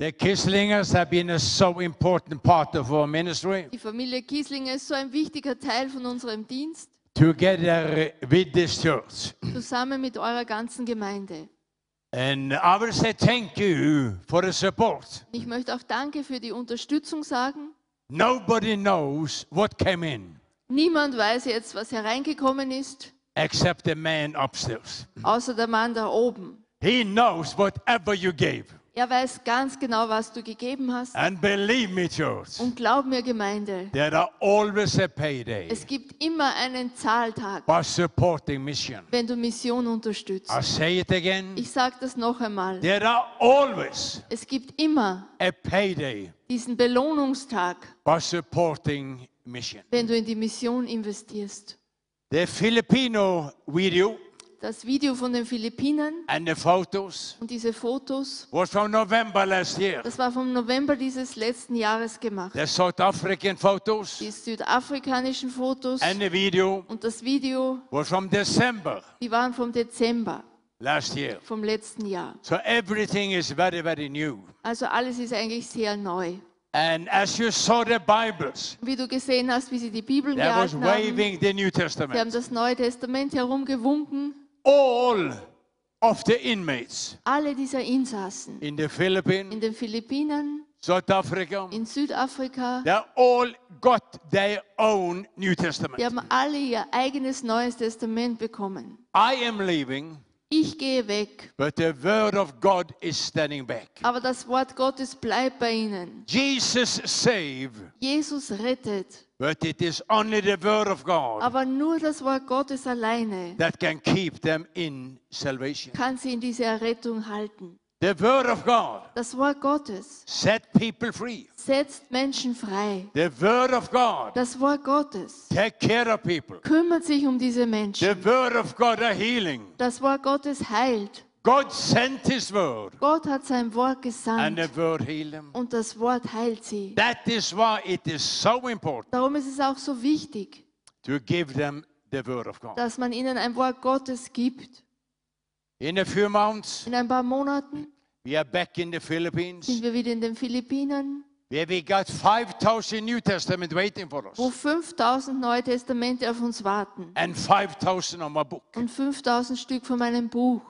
[0.00, 3.66] The Kislingers have been a so important part of our ministry.
[3.72, 9.34] Die Familie Kieslinger ist so ein wichtiger Teil von unserem Dienst, together with this church.
[9.52, 11.48] zusammen mit eurer ganzen Gemeinde.
[12.12, 15.26] And I will say thank you for the support.
[15.32, 17.74] Ich möchte auch Danke für die Unterstützung sagen.
[18.08, 20.36] Nobody knows what came in
[20.68, 25.08] Niemand weiß jetzt, was hereingekommen ist, except the man upstairs.
[25.24, 26.62] außer der Mann da oben.
[26.80, 28.66] He knows whatever you gave.
[28.98, 31.14] Er weiß ganz genau, was du gegeben hast.
[31.14, 36.20] And believe me, church, Und glaub mir, Gemeinde, there are always a payday es gibt
[36.20, 39.02] immer einen Zahltag, by supporting mission.
[39.12, 40.50] wenn du Mission unterstützt.
[40.50, 41.52] I say it again.
[41.54, 42.80] Ich sage das noch einmal.
[42.80, 49.82] There are always Es gibt immer a payday diesen Belohnungstag, by supporting mission.
[49.92, 51.78] wenn du in die Mission investierst.
[52.32, 54.18] The Filipino video
[54.60, 59.78] Das Video von den Philippinen and the photos und diese Fotos, was from November last
[59.78, 60.02] year.
[60.02, 62.54] das war vom November dieses letzten Jahres gemacht.
[62.54, 68.28] The South African photos Die südafrikanischen Fotos and the video und das Video, was from
[68.28, 70.42] December die waren vom Dezember
[70.80, 71.38] last year.
[71.44, 72.34] vom letzten Jahr.
[72.42, 74.38] So everything is very, very new.
[74.64, 76.34] Also alles ist eigentlich sehr neu.
[76.72, 80.44] And as you saw the Bibles, Wie du gesehen hast, wie sie die Bibeln they
[80.48, 82.34] was gehalten haben, waving the New sie haben Testament.
[82.34, 84.34] das Neue Testament herumgewunken.
[84.70, 85.32] All
[86.02, 91.86] of the inmates Alle dieser Insassen in the in Philippines, den Philippinen, South Africa, in
[91.86, 95.98] Südafrika, they all got their own New Testament.
[95.98, 98.98] die haben alle ihr eigenes Neues Testament bekommen.
[99.14, 100.18] I am leaving,
[100.50, 103.88] Ich gehe weg, but the word of God is standing back.
[104.02, 106.24] aber das Wort Gottes bleibt bei ihnen.
[106.26, 107.70] Jesus save,
[108.00, 112.86] Jesus rettet, but it is only the word of God aber nur das Wort Gottes
[112.86, 115.92] alleine that can keep them in salvation.
[115.92, 117.78] kann sie in diese Errettung halten.
[118.00, 121.48] The word of God Das Wort Gottes set people free.
[121.56, 123.08] setzt Menschen frei.
[123.12, 126.60] The word of God Das Wort Gottes take care of people.
[126.60, 128.24] kümmert sich um diese The Menschen.
[128.24, 129.62] word of God are healing.
[129.78, 131.24] Das Wort Gottes heilt.
[131.42, 135.50] God sent his word Gott hat sein Wort and gesandt the word healed them.
[135.52, 136.94] und das Wort heilt sie.
[136.94, 140.64] That is why it is so important Darum ist es auch so wichtig,
[141.04, 142.76] to give them the word of God.
[142.78, 144.84] dass man ihnen ein Wort Gottes gibt.
[145.80, 147.86] In a few months, In ein paar Monaten
[148.24, 152.08] we are back in the Philippines sind wir wieder in den Philippinen, where we got
[152.08, 158.20] 5,000 New Testament waiting for wo us 5000 Neue Testamente auf uns warten and 5,000
[158.22, 158.64] on my book.
[158.76, 160.62] und 5000 Stück von meinem Buch.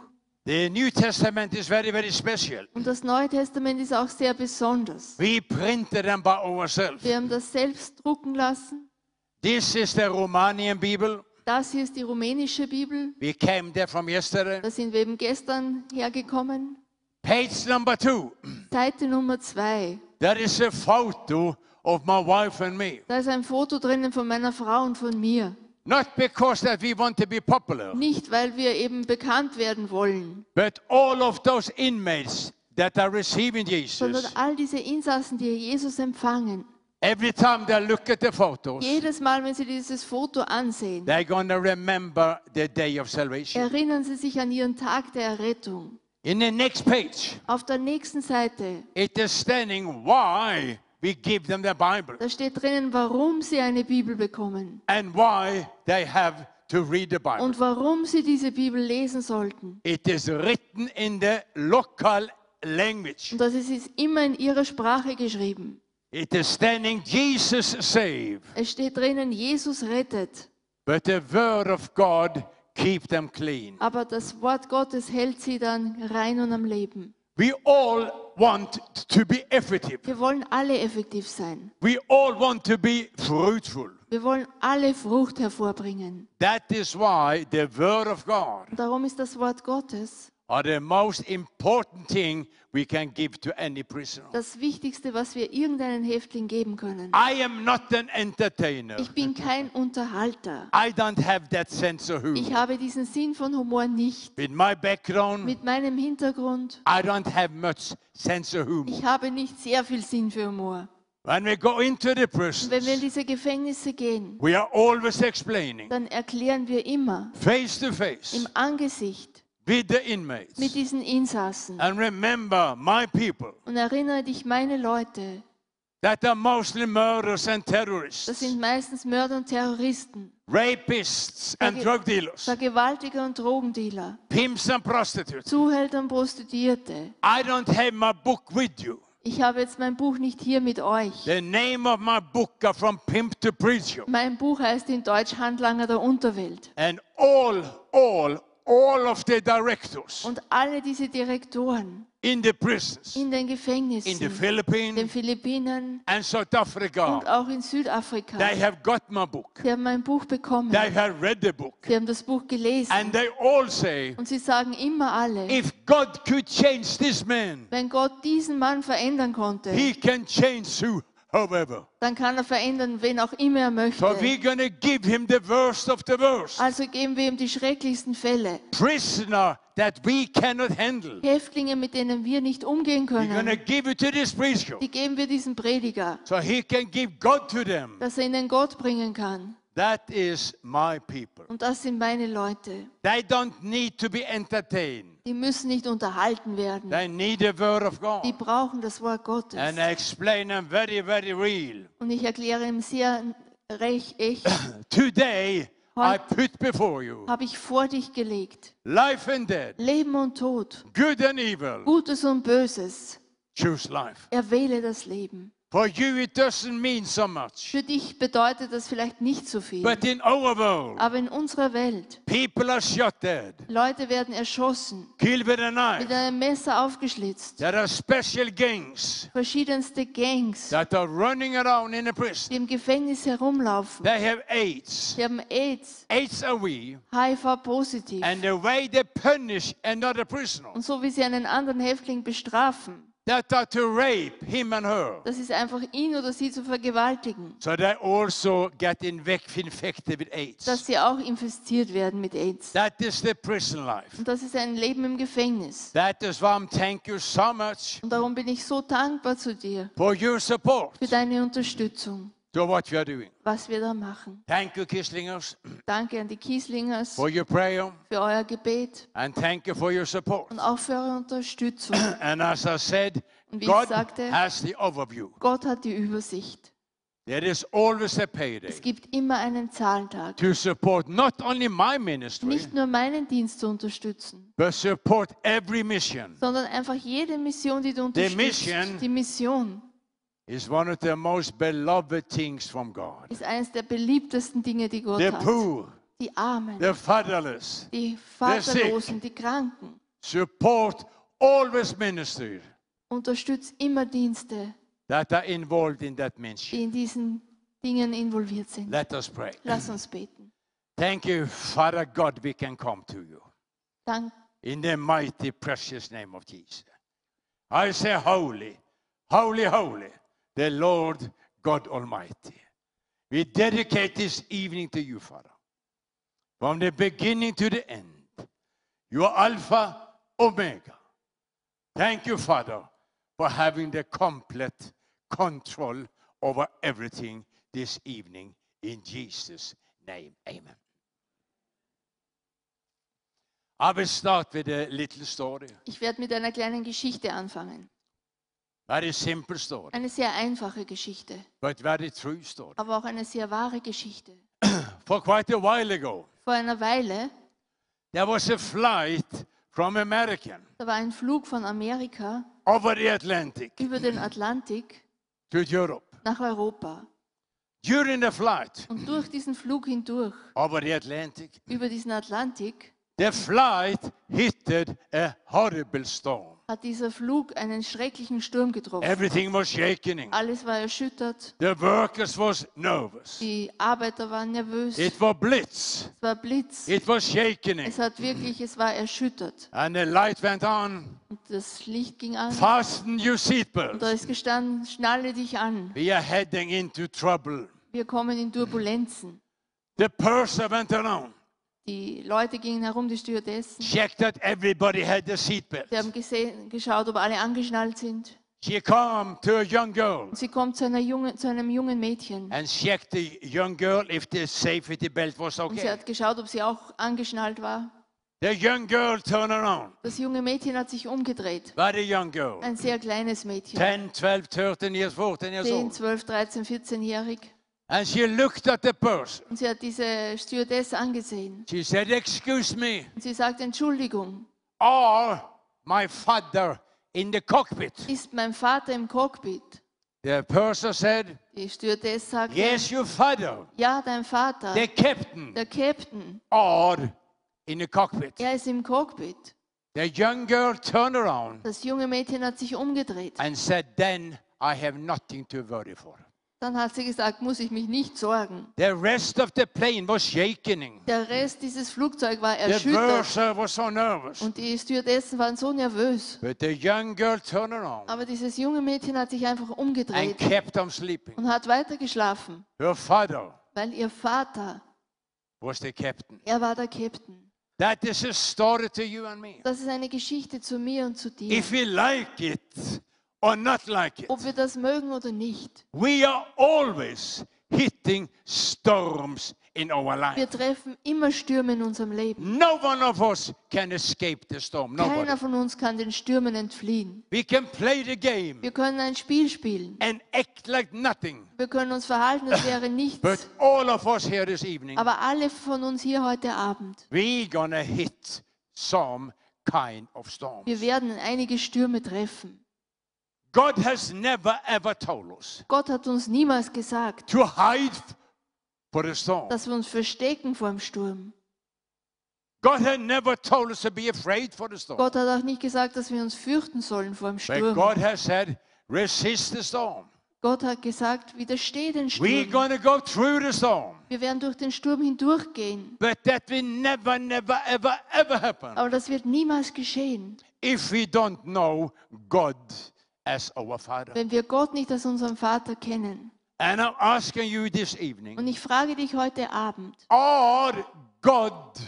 [0.45, 2.67] The New Testament is very, very special.
[2.75, 5.19] Und das Neue Testament ist auch sehr besonders.
[5.19, 7.03] We printed them by ourselves.
[7.03, 8.89] Wir haben das selbst drucken lassen.
[9.43, 11.23] This is the Romanian Bible.
[11.49, 13.15] Das hier ist die rumänische Bibel.
[13.21, 14.61] We came there from yesterday.
[14.61, 16.77] Da sind wir eben gestern hergekommen.
[17.23, 18.31] Page number two.
[18.71, 19.99] Seite Nummer zwei.
[20.19, 23.01] There is a photo of my wife and me.
[23.09, 25.57] Da ist ein Foto drinnen von meiner Frau und von mir.
[25.87, 30.45] Not because that we want to be popular, Nicht, weil wir eben bekannt werden wollen,
[30.55, 35.99] but all of those inmates that are receiving sondern Jesus, all diese Insassen, die Jesus
[35.99, 36.67] empfangen.
[37.01, 41.25] Every time they look at the photos, Jedes Mal, wenn sie dieses Foto ansehen, they're
[41.25, 43.63] going to remember the day of salvation.
[43.63, 45.99] erinnern sie sich an ihren Tag der Errettung.
[46.23, 51.63] In the next page, Auf der nächsten Seite, it is standing why we give them
[51.63, 56.83] the Bible da steht drinnen, warum sie eine Bibel bekommen and why they have to
[56.83, 57.41] read the Bible.
[57.41, 59.81] und warum sie diese Bibel lesen sollten.
[59.85, 62.29] It is written in the local
[62.65, 63.33] language.
[63.33, 65.81] Und das ist ist immer in ihrer Sprache geschrieben.
[66.11, 70.49] It is standing Jesus save, Es steht drinnen, Jesus rettet,
[70.87, 72.43] but the word of God
[72.75, 73.77] keep them clean.
[73.79, 77.15] aber das Wort Gottes hält sie dann rein und am Leben.
[77.37, 79.99] We all want to be effective.
[80.05, 81.71] Wir wollen alle effektiv sein.
[81.81, 83.91] We all want to be fruitful.
[84.09, 86.27] Wir wollen alle Frucht hervorbringen.
[86.41, 90.33] That is why the word of God darum ist das Wort Gottes
[94.33, 97.13] das Wichtigste, was wir irgendeinen Häftling geben können.
[97.15, 98.99] I am not an entertainer.
[98.99, 100.71] Ich bin kein Unterhalter.
[100.75, 102.59] I don't have that sense of Ich humor.
[102.59, 104.37] habe diesen Sinn von Humor nicht.
[104.39, 108.87] With my background, Mit meinem Hintergrund, I don't have much sense of humor.
[108.89, 110.89] ich habe nicht sehr viel Sinn für Humor.
[111.25, 114.67] When we go into the Und wenn wir in prisons, diese Gefängnisse gehen, we are
[114.73, 120.73] always explaining dann erklären wir immer face to face im Angesicht with the mit inmates.
[120.73, 121.81] diesen Insassen.
[121.81, 125.43] And remember, my people Und erinnere dich, meine Leute,
[126.01, 132.05] that are mostly murderers and das terrorists, sind meistens Mörder und Terroristen, rapists and drug
[132.05, 135.45] dealers, Vergewaltiger und Drogendealer, pimps and prostitutes.
[135.45, 137.15] Zuhälter und Prostituierte.
[137.23, 140.81] I don't have my book with you, Ich habe jetzt mein Buch nicht hier mit
[140.81, 141.13] euch.
[141.25, 144.05] The name of my book are From Pimp to Preacher.
[144.07, 146.71] Mein Buch heißt in Deutsch Handlanger der Unterwelt.
[146.77, 147.63] And all,
[147.93, 153.47] all, all of the directors Und alle diese Direktoren in the prisons, in den in
[153.49, 159.03] the Gefängnissen, den Philippines Philippinen and South und Africa, auch in Südafrika, they have got
[159.09, 159.61] my book.
[159.63, 160.71] sie haben mein Buch bekommen.
[160.71, 161.75] They have read the book.
[161.87, 162.91] Sie haben das Buch gelesen.
[162.93, 167.67] And they all say, Und sie sagen immer alle, if God could change this man,
[167.71, 170.69] wenn Gott diesen Mann verändern konnte, he can change
[171.33, 171.89] whoever.
[172.01, 174.01] dann kann er verändern, wen auch immer er möchte.
[174.01, 176.61] So we're to give him the worst of the worst.
[176.61, 178.61] Also geben wir ihm die schrecklichsten Fälle.
[178.71, 181.21] Prisoner that we cannot handle.
[181.23, 185.17] Häftlinge, mit denen wir nicht umgehen We're können, give it to this preacher die geben
[185.17, 187.99] wir diesem Prediger, so he can give God to them.
[188.01, 189.57] dass er ihnen Gott bringen kann.
[189.79, 191.45] That is my people.
[191.47, 192.89] Und das sind meine Leute.
[193.05, 195.21] They don't need to be entertained.
[195.25, 196.91] Die müssen nicht unterhalten werden.
[196.91, 198.39] They need the word of Die God.
[198.39, 199.57] brauchen das Wort Gottes.
[199.57, 201.89] And I explain them very, very real.
[202.01, 203.23] Und ich erkläre ihm sehr
[203.71, 204.45] recht, echt,
[204.91, 208.75] Today, I put before you habe ich vor dich gelegt.
[208.83, 211.85] life and death, Leben und Tod, good and evil.
[211.85, 213.21] Gutes und Böses.
[213.61, 214.29] Choose life.
[214.31, 215.53] Erwähle das Leben.
[215.71, 217.71] For you, it doesn't mean so much.
[217.71, 219.83] Für dich bedeutet das vielleicht nicht so viel.
[219.83, 225.07] But in our world, Aber in unserer Welt, people are shot dead, Leute werden erschossen,
[225.19, 225.75] killed with a mit
[226.09, 226.15] knife.
[226.15, 227.59] einem Messer aufgeschlitzt.
[227.59, 232.49] There are special gangs Verschiedenste Gangs, that are running around in a prison.
[232.49, 234.03] die im Gefängnis herumlaufen.
[234.07, 235.17] They have AIDS.
[235.17, 236.99] Sie haben AIDS, AIDS are we.
[237.13, 238.23] HIV-positiv.
[238.25, 243.05] And the way they punish another prisoner, Und so wie sie einen anderen Häftling bestrafen,
[243.29, 245.21] that are to rape him and her.
[245.25, 247.55] das ist einfach ihn oder sie zu vergewaltigen.
[247.59, 250.37] So they also get infected with Dass
[250.79, 250.87] AIDS.
[250.87, 252.73] sie auch infiziert werden mit AIDS.
[252.73, 254.17] That is the prison life.
[254.17, 255.93] Und das ist ein Leben im Gefängnis.
[255.93, 259.55] That is why I'm thank you so much Und darum bin ich so dankbar zu
[259.55, 263.31] dir for your support für deine Unterstützung, to what you are doing.
[263.45, 264.43] was wir da machen.
[264.47, 265.57] Thank you, Kislingers,
[265.87, 270.07] Danke an die Kieslingers for your prayer für euer Gebet and thank you for your
[270.07, 270.51] support.
[270.51, 271.97] und auch für eure Unterstützung.
[272.21, 275.31] And as I said, Und wie ich God sagte- has the overview.
[275.39, 276.73] Gott hat die Übersicht.
[277.27, 280.39] There is always a payday Es gibt immer einen Zahltag.
[280.39, 285.85] to support not only my ministry, Nicht nur meinen Dienst zu unterstützen, but support every
[285.85, 286.35] mission.
[286.41, 288.35] sondern einfach jede Mission, die du unterstützt.
[288.35, 289.83] mission- Die Mission
[290.49, 293.31] Is one of the most beloved things from God.
[293.31, 295.45] ist eines der beliebtesten Dinge, die Gott The hat.
[295.45, 300.01] poor, Die Armen, the fatherless, die Vaterlosen, die Kranken.
[300.23, 301.05] support
[301.39, 302.61] always ministry
[303.11, 304.75] Unterstützt immer Dienste,
[305.09, 306.79] that are involved in that ministry.
[306.79, 307.43] die in diesen
[307.85, 308.91] Dingen involviert sind.
[308.91, 309.51] Let us pray.
[309.65, 310.51] Lass uns beten.
[310.97, 313.41] Thank you, Father God, we can come to you.
[314.07, 316.85] Dank, In the mighty, precious name of Jesus.
[317.71, 318.77] I say, Holy,
[319.31, 320.11] holy, holy,
[320.59, 321.31] the Lord
[321.63, 322.61] God Almighty.
[323.31, 325.51] We dedicate this evening to you, Father.
[326.59, 328.25] From the beginning to the end,
[329.11, 329.97] you are Alpha,
[330.41, 330.95] Omega.
[331.95, 332.83] Thank you, Father,
[333.37, 334.93] for having the complete
[335.31, 335.97] control
[336.43, 338.53] over everything this evening.
[338.83, 340.75] In Jesus' name, amen.
[343.79, 347.89] I will start with a little story, ich werde mit einer kleinen Geschichte anfangen.
[348.89, 352.73] Very simple story, Eine sehr einfache Geschichte, but very true story.
[352.77, 354.33] aber auch eine sehr wahre Geschichte.
[355.07, 357.31] For quite a while ago, Vor einer Weile,
[358.13, 359.27] there was a flight
[359.71, 365.05] from American da war ein Flug von Amerika over the Atlantic über den Atlantik
[365.51, 366.05] to Europe.
[366.25, 367.07] nach Europa.
[367.85, 373.31] During the flight Und durch diesen Flug hindurch, over the Atlantic, über diesen Atlantik, the
[373.31, 374.57] flight hit
[375.15, 376.58] a horrible storm.
[376.71, 379.03] Hat dieser Flug einen schrecklichen Sturm getroffen.
[379.03, 380.31] Everything was shaking.
[380.31, 381.55] Alles war erschüttert.
[381.61, 383.39] The workers was nervous.
[383.39, 384.99] Die Arbeiter waren nervös.
[384.99, 386.11] It was blitz.
[386.15, 386.87] Es war Blitz.
[386.87, 387.79] It was shaking.
[387.79, 389.69] Es hat wirklich, es war erschüttert.
[389.71, 391.19] And the light went on.
[391.31, 392.53] Und das Licht ging an.
[392.53, 394.13] Fasten your Und da seatbelts.
[394.13, 395.91] ist gestanden, schnalle dich an.
[395.95, 397.67] We are heading into trouble.
[397.93, 399.41] Wir kommen in Turbulenzen.
[399.97, 401.33] The purser went around,
[401.89, 403.83] Die Leute gingen herum, die Stewardessen.
[403.83, 405.89] checked that everybody had their seatbelt.
[405.89, 408.39] Sie haben gesehen, geschaut, ob alle angeschnallt sind.
[408.63, 412.53] She come to a young girl sie kommt zu, einer jungen, zu einem jungen Mädchen.
[412.53, 415.91] and checked the young girl if the safety belt was Und sie okay.
[415.93, 417.91] hat geschaut, ob sie auch angeschnallt war.
[418.43, 419.95] The young girl turned around.
[420.03, 421.73] Das junge Mädchen hat sich umgedreht.
[421.75, 422.59] Very young girl.
[422.63, 423.79] Ein sehr kleines Mädchen.
[423.79, 425.95] 10, 12, 13 years, 14 years 10, old.
[425.95, 427.39] 12, 13, 14-jährig.
[427.91, 429.47] And she looked at the person.
[429.49, 431.65] Und sie hat diese Stewardess angesehen.
[431.71, 434.45] She said, excuse me, Und sie sagt, Entschuldigung,
[434.79, 435.43] are
[435.85, 436.79] my father
[437.15, 437.95] in the cockpit?
[438.07, 439.63] Ist mein Vater im Cockpit?
[440.23, 445.65] The purser said, Die Stewardess sagte, Yes, your father, ja, dein Vater, the captain, der
[445.65, 447.11] Captain, are
[447.67, 448.39] in the cockpit.
[448.39, 449.55] er ist im Cockpit.
[449.95, 453.41] The young girl turned around Das junge Mädchen hat sich umgedreht.
[453.41, 456.17] and said, Then I have nothing to worry for.
[456.61, 458.67] Dann hat sie gesagt, muss ich mich nicht sorgen.
[458.77, 461.01] The rest of the plane was shaking.
[461.07, 464.43] Der Rest dieses Flugzeugs war erschüttert was so nervous.
[464.43, 466.39] und die Stewardessen waren so nervös.
[466.41, 470.37] But the young girl turned around Aber dieses junge Mädchen hat sich einfach and umgedreht
[470.37, 471.37] kept on sleeping.
[471.37, 474.83] und hat weiter geschlafen, Her father weil ihr Vater,
[475.61, 476.41] was the captain.
[476.45, 477.49] er war der Captain.
[477.79, 479.61] That is a story to you and me.
[479.63, 481.57] Das ist eine Geschichte zu mir und zu dir.
[481.57, 482.61] If we like it
[483.41, 485.87] or not like it, Ob wir das mögen oder nicht.
[485.93, 490.37] we are always hitting storms in our life.
[490.37, 492.57] Wir treffen immer Stürme in unserem Leben.
[492.59, 494.95] No one of us can escape the storm.
[494.97, 495.17] Nobody.
[495.21, 497.23] Keiner von uns kann den Stürmen entfliehen.
[497.31, 499.97] We can play the game Wir können ein Spiel spielen.
[500.01, 501.47] and act like nothing.
[501.59, 503.21] Wir können uns verhalten, als wäre nichts.
[503.21, 507.47] But all of us here this evening, Aber alle von uns hier heute Abend, we
[507.49, 508.43] gonna hit
[508.75, 509.33] some
[509.71, 510.65] kind of storm.
[510.67, 512.65] wir werden einige Stürme treffen.
[513.59, 517.91] God has never ever told us Gott hat uns niemals gesagt, to hide
[518.93, 519.49] for the storm.
[519.49, 521.33] dass wir uns verstecken vor dem Sturm.
[522.63, 524.99] God had never told us to be afraid for the storm.
[524.99, 527.75] Gott hat auch nicht gesagt, dass wir uns fürchten sollen vor dem But Sturm.
[527.75, 528.57] God has said,
[528.89, 530.09] resist the storm.
[530.41, 532.51] Gott hat gesagt, widersteh den We're Sturm.
[532.53, 533.97] gonna go through the storm.
[534.09, 535.97] Wir werden durch den Sturm hindurchgehen.
[535.99, 541.03] But that will never, never, ever, ever happen Aber das wird niemals geschehen, if we
[541.07, 541.91] don't know
[542.29, 542.55] God
[543.29, 544.15] as our Father.
[544.15, 546.31] wenn wir Gott nicht als unseren Vater kennen.
[546.59, 550.85] And I'm asking you this Und evening, ich frage dich heute Abend, are
[551.23, 551.79] God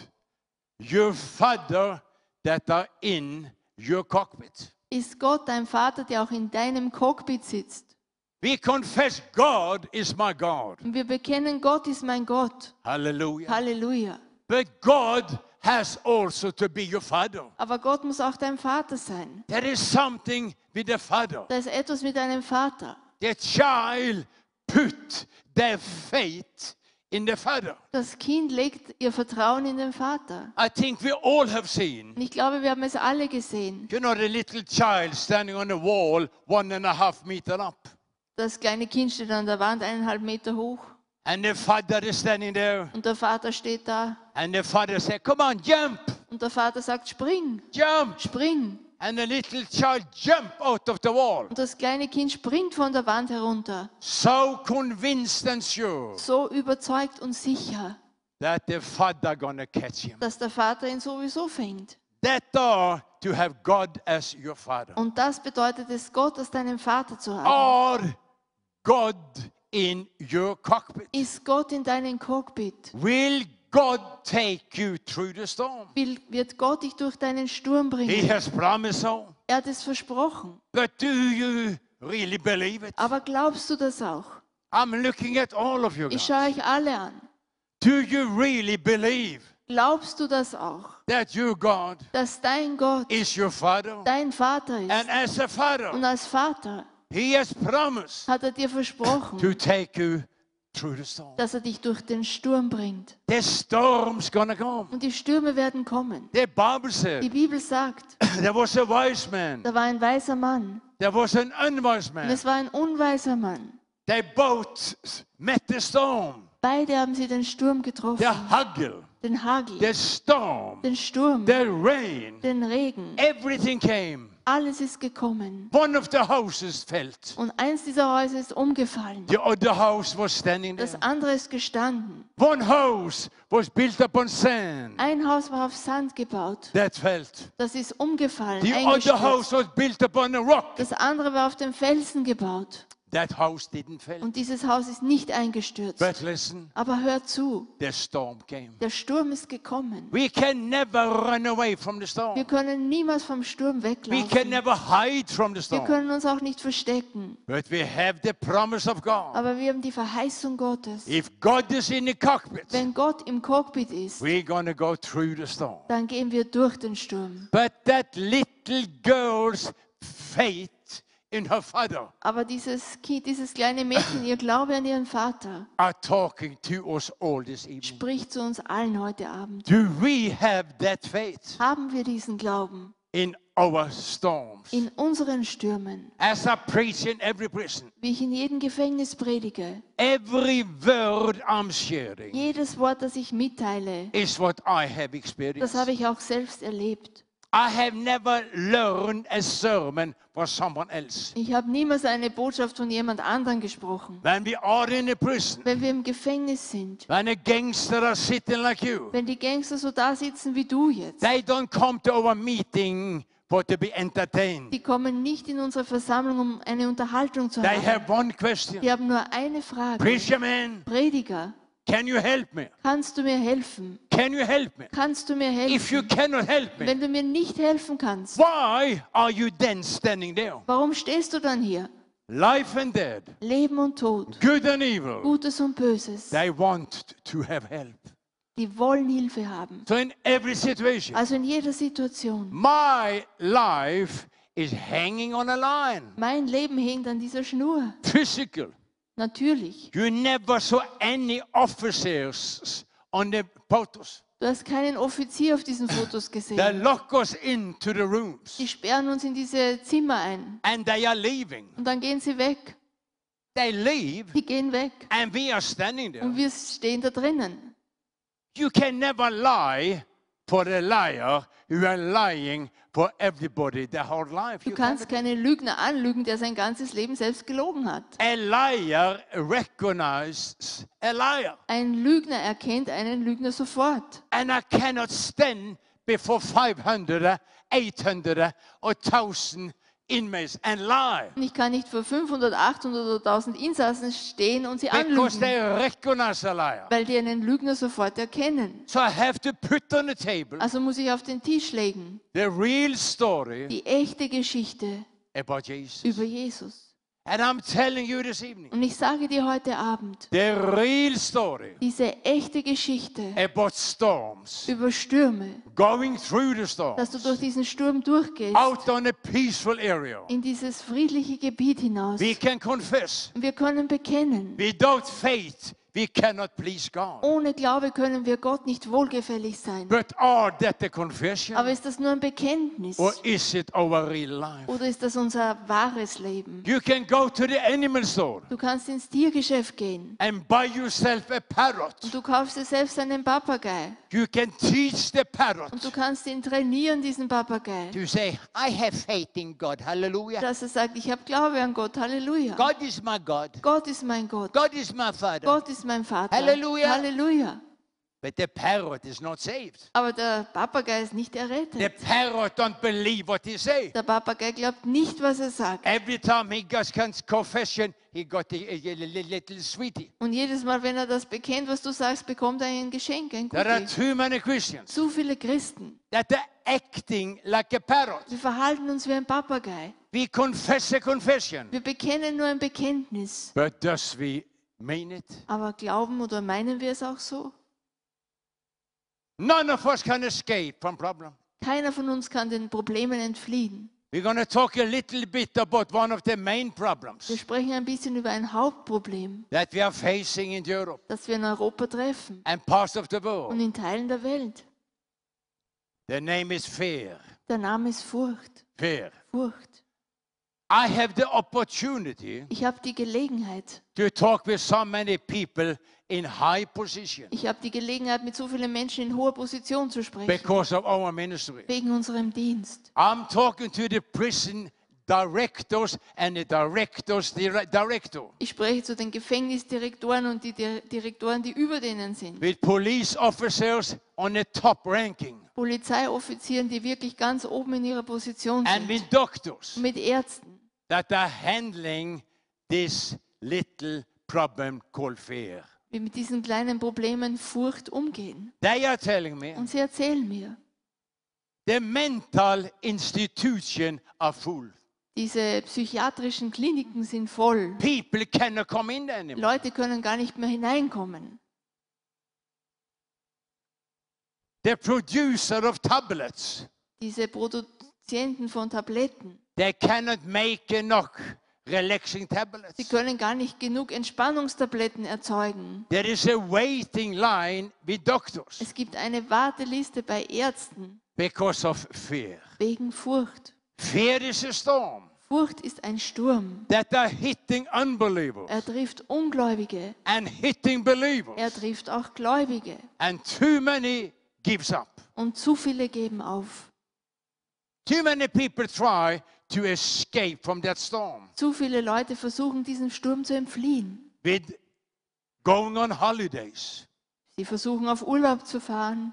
[0.81, 2.03] your Father
[2.45, 4.73] that are in your cockpit?
[4.91, 7.97] ist Gott dein Vater, der auch in deinem Cockpit sitzt?
[8.43, 10.81] We confess God is my God.
[10.83, 12.75] Und wir bekennen, Gott ist mein Gott.
[12.85, 13.51] Hallelujah.
[13.51, 14.19] Halleluja.
[14.49, 15.27] But God
[15.63, 17.51] has also to be your Father.
[17.57, 19.45] Aber Gott muss auch dein Vater sein.
[19.47, 21.47] There is something with the Father.
[21.49, 22.97] Da ist etwas mit deinem Vater.
[23.21, 24.27] The child
[24.67, 26.75] put their faith
[27.11, 27.77] in the Father.
[27.93, 30.53] Das Kind legt ihr Vertrauen in den Vater.
[30.59, 33.89] I think we all have seen, Und ich glaube, wir haben es alle gesehen.
[33.91, 37.77] you know, the little child standing on the wall, one and a half meter up.
[38.37, 40.79] Das kleine Kind steht an der Wand eineinhalb Meter hoch
[41.25, 45.23] And the father is standing there, und der Vater steht da and the father said,
[45.23, 46.01] Come on, jump,
[46.31, 48.19] und der Vater sagt, spring, jump.
[48.21, 48.79] spring.
[49.03, 52.93] And the little child jumped out of the wall, Und das kleine Kind springt von
[52.93, 57.97] der Wand herunter, so convinced and sure so überzeugt und sicher,
[58.41, 60.19] that the father gonna catch him.
[60.21, 61.99] dass der Vater ihn sowieso fängt.
[62.23, 64.97] That are to have God as your father.
[64.97, 67.47] Und das bedeutet es, Gott als deinen Vater zu haben.
[67.47, 68.15] Are
[68.83, 69.17] God
[69.71, 71.09] in your cockpit?
[71.13, 72.91] Ist Gott in deinem Cockpit?
[72.95, 75.89] Will God take you through the storm?
[75.95, 78.29] Will, wird Gott dich durch deinen Sturm He bringen?
[78.31, 79.29] has promised so.
[79.47, 80.61] Er hat es versprochen.
[80.73, 82.95] But do you really believe it?
[82.97, 84.25] Aber glaubst du das auch?
[84.73, 86.27] I'm looking at all of you Ich guys.
[86.27, 87.21] schaue euch alle an.
[87.83, 90.97] Do you really believe Glaubst du das auch?
[91.07, 94.03] that your God Dass dein Gott is your father?
[94.05, 95.09] dein Vater And ist?
[95.09, 100.01] as a Und father, als Vater he has promised hat er dir versprochen, to take
[100.01, 100.23] you
[100.73, 101.37] through the storm.
[101.37, 103.17] dass er dich durch den Sturm bringt.
[103.29, 104.89] The storm's gonna come.
[104.91, 106.29] Und die Stürme werden kommen.
[106.33, 110.37] The Bible Die said Bibel sagt, there was a wise man, da war ein weiser
[110.37, 112.29] Mann there was an unwise und man.
[112.29, 113.73] es war ein unweiser Mann.
[114.07, 114.97] They both
[115.39, 118.19] met the storm, Beide haben sie den Sturm getroffen.
[118.19, 122.41] the huggle, Den Hagel, the storm, den Sturm, the rain.
[122.41, 123.17] den Regen.
[123.19, 124.31] Everything came.
[124.47, 125.69] Alles ist gekommen.
[125.73, 127.35] One of the houses felt.
[127.37, 129.27] Und eins dieser Häuser ist umgefallen.
[129.29, 130.89] The other house was standing there.
[130.91, 132.25] Das andere ist gestanden.
[132.39, 134.95] One house was built upon sand.
[134.99, 136.71] Ein Haus war auf Sand gebaut.
[136.73, 137.53] That felt.
[137.59, 140.77] Das ist umgefallen, The other house was built upon a rock.
[140.77, 142.87] Das andere war auf dem Felsen gebaut.
[143.13, 144.21] That house didn't fall.
[144.23, 145.99] Und dieses Haus ist nicht eingestürzt.
[145.99, 148.71] But listen, Aber hör zu, the storm came.
[148.81, 150.07] der Sturm ist gekommen.
[150.13, 152.47] We can never run away from the Wir storm.
[152.47, 154.49] können niemals vom Sturm We can weglaufen.
[154.51, 155.85] never hide from the Wir storm.
[155.87, 157.37] können uns auch nicht verstecken.
[157.47, 159.35] But we have the promise of God.
[159.35, 161.09] Aber wir haben die Verheißung Gottes.
[161.09, 165.35] If God is in the cockpit, Wenn Gott im Cockpit ist, we're to go through
[165.37, 165.79] the storm.
[165.89, 167.49] dann gehen wir durch den Sturm.
[167.51, 170.71] But that little girl's faith
[171.31, 175.95] in her father Aber dieses Kind, dieses kleine Mädchen, ihr Glaube an ihren Vater, are
[176.01, 177.83] talking to us all this evening.
[177.83, 179.69] spricht zu uns allen heute Abend.
[179.71, 181.57] Do we have that faith?
[181.59, 182.95] Haben wir diesen Glauben?
[183.13, 184.73] in our storms.
[184.73, 189.83] in unseren Stürmen, As I preach in every prison, wie ich in jedem Gefängnis predige.
[189.97, 195.75] every word I'm sharing Jedes Wort, das ich mitteile, is what I have das experienced.
[195.75, 197.25] habe ich auch selbst erlebt.
[197.53, 201.33] I have never learned a sermon for someone else.
[201.35, 204.21] Ich habe niemals eine Botschaft von jemand anderem gesprochen.
[204.23, 208.15] When we are in a prison, Wenn wir im Gefängnis sind, when a gangster are
[208.15, 212.01] sitting like you, wenn die Gangster so da sitzen wie du jetzt, they don't come
[212.05, 214.73] to our meeting for to be entertained.
[214.73, 217.87] die kommen nicht in unsere Versammlung, um eine Unterhaltung zu They haben.
[217.87, 218.81] have one question.
[218.81, 219.99] Die haben nur eine Frage.
[219.99, 221.53] Preacher man, Prediger,
[221.87, 222.69] can you help me?
[222.83, 223.99] kannst du mir helfen?
[224.11, 224.89] Can you help me?
[224.93, 226.09] Kannst du mir If you helfen?
[226.09, 230.63] cannot help me, Wenn du mir nicht helfen kannst, why are you then standing there?
[230.67, 231.89] warum stehst du dann hier?
[232.29, 237.43] Life and death, Leben und Tod, good and evil, Gutes und Böses, they want to
[237.43, 237.97] have help.
[238.57, 239.85] die wollen Hilfe haben.
[239.89, 242.49] So in every situation, Also in jeder Situation.
[242.53, 246.03] my life is hanging on a line.
[246.17, 247.95] Mein Leben hängt an dieser Schnur.
[248.05, 248.71] Physical.
[249.21, 249.91] Natürlich.
[249.95, 254.23] You never saw any officers on the photos.
[254.41, 256.81] Du hast keinen Offizier auf diesen Fotos They gesehen.
[256.83, 260.59] lock us into the rooms Die sperren uns in diese Zimmer ein.
[260.63, 261.69] and they are leaving.
[261.77, 262.75] Und dann gehen sie weg.
[263.55, 264.93] They leave Die gehen weg.
[265.11, 266.37] and we are standing Und there.
[266.37, 267.75] wir stehen da drinnen.
[268.57, 270.03] You can never lie
[270.51, 274.65] for a liar who are lying for everybody their whole life.
[274.65, 278.03] Du You kannst can't- keine Lügner anlügen, der sein ganzes Leben selbst gelogen hat.
[278.19, 281.57] A liar recognizes a liar.
[281.69, 284.23] Ein Lügner erkennt einen Lügner sofort.
[284.31, 287.39] And I cannot stand before 500,
[287.71, 289.73] 800 or 1000
[290.11, 291.31] inmates and lie.
[291.37, 295.41] Und ich kann nicht vor 500, 800 oder 1000 Insassen stehen und sie Because anlügen,
[295.41, 296.87] they recognize a liar.
[296.91, 298.83] weil die einen Lügner sofort erkennen.
[298.87, 302.21] So I have to put on the table Also muss ich auf den Tisch legen
[302.35, 306.05] the real story die echte Geschichte about Jesus.
[306.05, 306.90] über Jesus.
[307.31, 311.77] And I'm telling you this evening, Und ich sage dir heute Abend, the real story
[311.81, 317.65] diese echte Geschichte about storms, über Stürme, going through the dass du storms, durch diesen
[317.65, 320.25] Sturm durchgehst, out on a peaceful area.
[320.27, 322.19] in dieses friedliche Gebiet hinaus.
[322.19, 323.31] We can confess.
[323.37, 327.23] Wir können bekennen, Without faith, we cannot please God.
[327.23, 329.89] ohne Glaube können wir Gott nicht wohlgefällig sein.
[329.89, 331.57] But are that the confession?
[331.57, 332.99] Aber ist das nur ein Bekenntnis?
[332.99, 334.71] Or is it our real life?
[334.71, 336.63] Oder ist das unser wahres Leben?
[336.67, 341.31] You can go to the animal store Du kannst ins Tiergeschäft gehen and buy yourself
[341.31, 341.95] a parrot.
[342.03, 346.27] und du kaufst dir selbst einen Papagei You can teach the parrot und du kannst
[346.27, 349.85] ihn trainieren, diesen Papagei, to say, I have faith in God.
[349.85, 350.41] Hallelujah.
[350.41, 352.55] dass er sagt, ich habe Glaube an Gott, Halleluja.
[352.57, 353.51] God is my God.
[353.63, 355.41] Gott ist mein Gott, God is my Father.
[355.47, 356.35] Gott ist mein Vater.
[356.37, 356.89] Halleluja.
[356.91, 357.61] Halleluja.
[358.23, 359.89] But the parrot is not saved.
[359.95, 361.95] Aber der Papagei ist nicht The errettet.
[362.07, 363.91] parrot don't believe what he say.
[363.93, 365.87] Der Papagei glaubt nicht, was er sagt.
[365.87, 366.93] Every time he goes
[367.27, 370.13] confession, he got a, a- a little sweetie.
[370.19, 373.49] Und jedes Mal, wenn er das bekennt, was du sagst, bekommt er ein Geschenk, ein
[373.49, 375.99] There are too many Christians Zu viele Christen.
[376.11, 378.25] that are acting like a parrot.
[378.29, 379.95] Wir verhalten uns wie ein Papagei.
[380.13, 383.53] We confess a confession, Wir bekennen nur ein Bekenntnis.
[383.55, 384.45] but does we
[384.81, 385.25] mean it?
[385.47, 387.53] Aber glauben oder meinen wir es auch so?
[389.39, 391.33] None of us can escape from problem.
[391.63, 393.91] Keiner von uns kann den Problemen entfliehen.
[394.13, 397.73] We're going to talk a little bit about one of the main Wir problems sprechen
[397.73, 401.87] ein bisschen über ein Hauptproblem, that we are facing in Europe das wir in Europa
[401.87, 403.61] treffen and parts of the und world.
[403.61, 404.65] in Teilen der Welt.
[406.09, 407.21] The name is fear.
[407.49, 408.65] Der Name ist Furcht.
[408.79, 409.13] Fear.
[409.31, 409.80] Furcht.
[410.73, 415.77] I have the opportunity Ich habe die Gelegenheit, to talk with so many people
[416.09, 420.03] in high position ich habe die Gelegenheit, mit so vielen Menschen in hoher Position zu
[420.05, 421.65] sprechen, because of our ministry.
[421.67, 422.93] wegen unserem Dienst.
[422.95, 424.71] I'm talking to the prison
[425.09, 431.43] directors and the directors dire- director Ich spreche zu den Gefängnisdirektoren und die Dir- Direktoren,
[431.43, 432.41] die über denen sind.
[432.41, 438.65] with police officers on the top ranking Polizeioffizieren, die wirklich ganz oben in ihrer Position
[438.69, 439.13] and with sind.
[439.13, 440.60] doctors Mit Ärzten,
[440.91, 442.23] that are handling
[442.69, 445.65] this little problem called fear.
[445.93, 448.53] die mit diesen kleinen Problemen Furcht umgehen.
[448.61, 450.57] They are telling me Und sie erzählen mir,
[451.67, 454.73] the mental institution are full.
[455.17, 457.77] diese psychiatrischen Kliniken sind voll.
[457.79, 459.41] People cannot come in anymore.
[459.53, 461.39] Leute können gar nicht mehr hineinkommen.
[464.65, 466.67] The producer of tablets,
[467.01, 471.11] Diese Produzenten von Tabletten, they cannot make enough
[471.69, 472.89] relaxing Sie tablets.
[472.89, 475.85] können gar nicht genug Entspannungstabletten erzeugen.
[475.91, 481.87] There is a waiting line with doctors Es gibt eine Warteliste bei Ärzten because of
[481.93, 482.39] fear.
[482.59, 483.55] wegen Furcht.
[483.79, 486.65] Fear is a storm Furcht ist ein Sturm.
[486.69, 489.95] that are hitting unbelievers Er trifft Ungläubige.
[490.05, 491.35] and hitting believers.
[491.37, 492.79] Er trifft auch Gläubige.
[492.99, 494.89] And too many gives up.
[495.15, 496.73] Und zu viele geben auf.
[497.85, 503.25] Too many people try to escape from that storm Zu viele Leute versuchen, diesem Sturm
[503.25, 504.11] zu entfliehen.
[504.23, 504.43] with
[505.45, 506.87] going on holidays.
[507.37, 509.13] Sie versuchen, auf Urlaub zu fahren.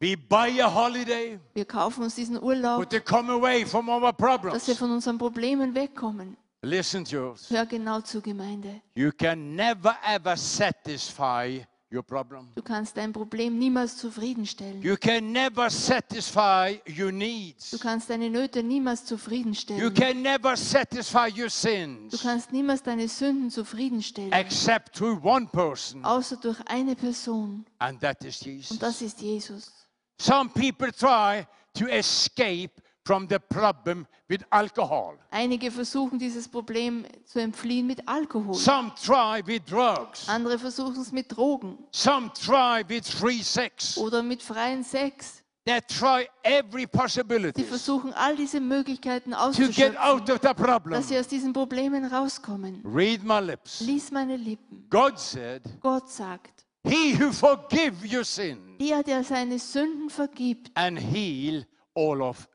[0.00, 4.00] We buy a holiday, Wir kaufen uns diesen Urlaub, but to come away from our
[4.00, 4.78] dass wir problems.
[4.78, 6.36] von unseren Problemen wegkommen.
[6.62, 7.50] Listen to us.
[7.50, 8.80] Hör genau zu, Gemeinde.
[8.94, 11.64] You can never ever satisfy.
[11.90, 14.82] Du kannst dein Problem niemals zufriedenstellen.
[14.82, 17.70] You can never satisfy your needs.
[17.70, 19.94] Du kannst deine Nöte niemals You zufriedenstellen.
[19.94, 26.04] can never satisfy your Du sins kannst niemals deine Sünden zufriedenstellen, except through one person,
[26.04, 27.64] außer durch eine Person.
[27.78, 28.70] and that is Jesus.
[28.72, 29.72] Und das ist Jesus.
[30.20, 32.70] Some people try to escape
[33.08, 35.16] from the problem with alcohol.
[35.30, 38.54] Einige versuchen, dieses Problem zu entfliehen mit Alkohol.
[38.54, 40.28] Some try with drugs.
[40.28, 43.96] Andere versuchen es mit Drogen Some try with free sex.
[43.96, 45.42] oder mit freien Sex.
[45.64, 50.54] They try every Sie possibility versuchen, all diese Möglichkeiten to get out auszuschöpfen, of the
[50.54, 50.92] problem.
[50.92, 52.82] dass sie aus diesen Problemen rauskommen.
[52.84, 53.80] Read my lips.
[53.80, 54.86] Lies meine Lippen.
[54.90, 60.98] God said, Gott sagt, He who forgive your sin der, der seine Sünden vergibt and
[60.98, 62.46] heal all of.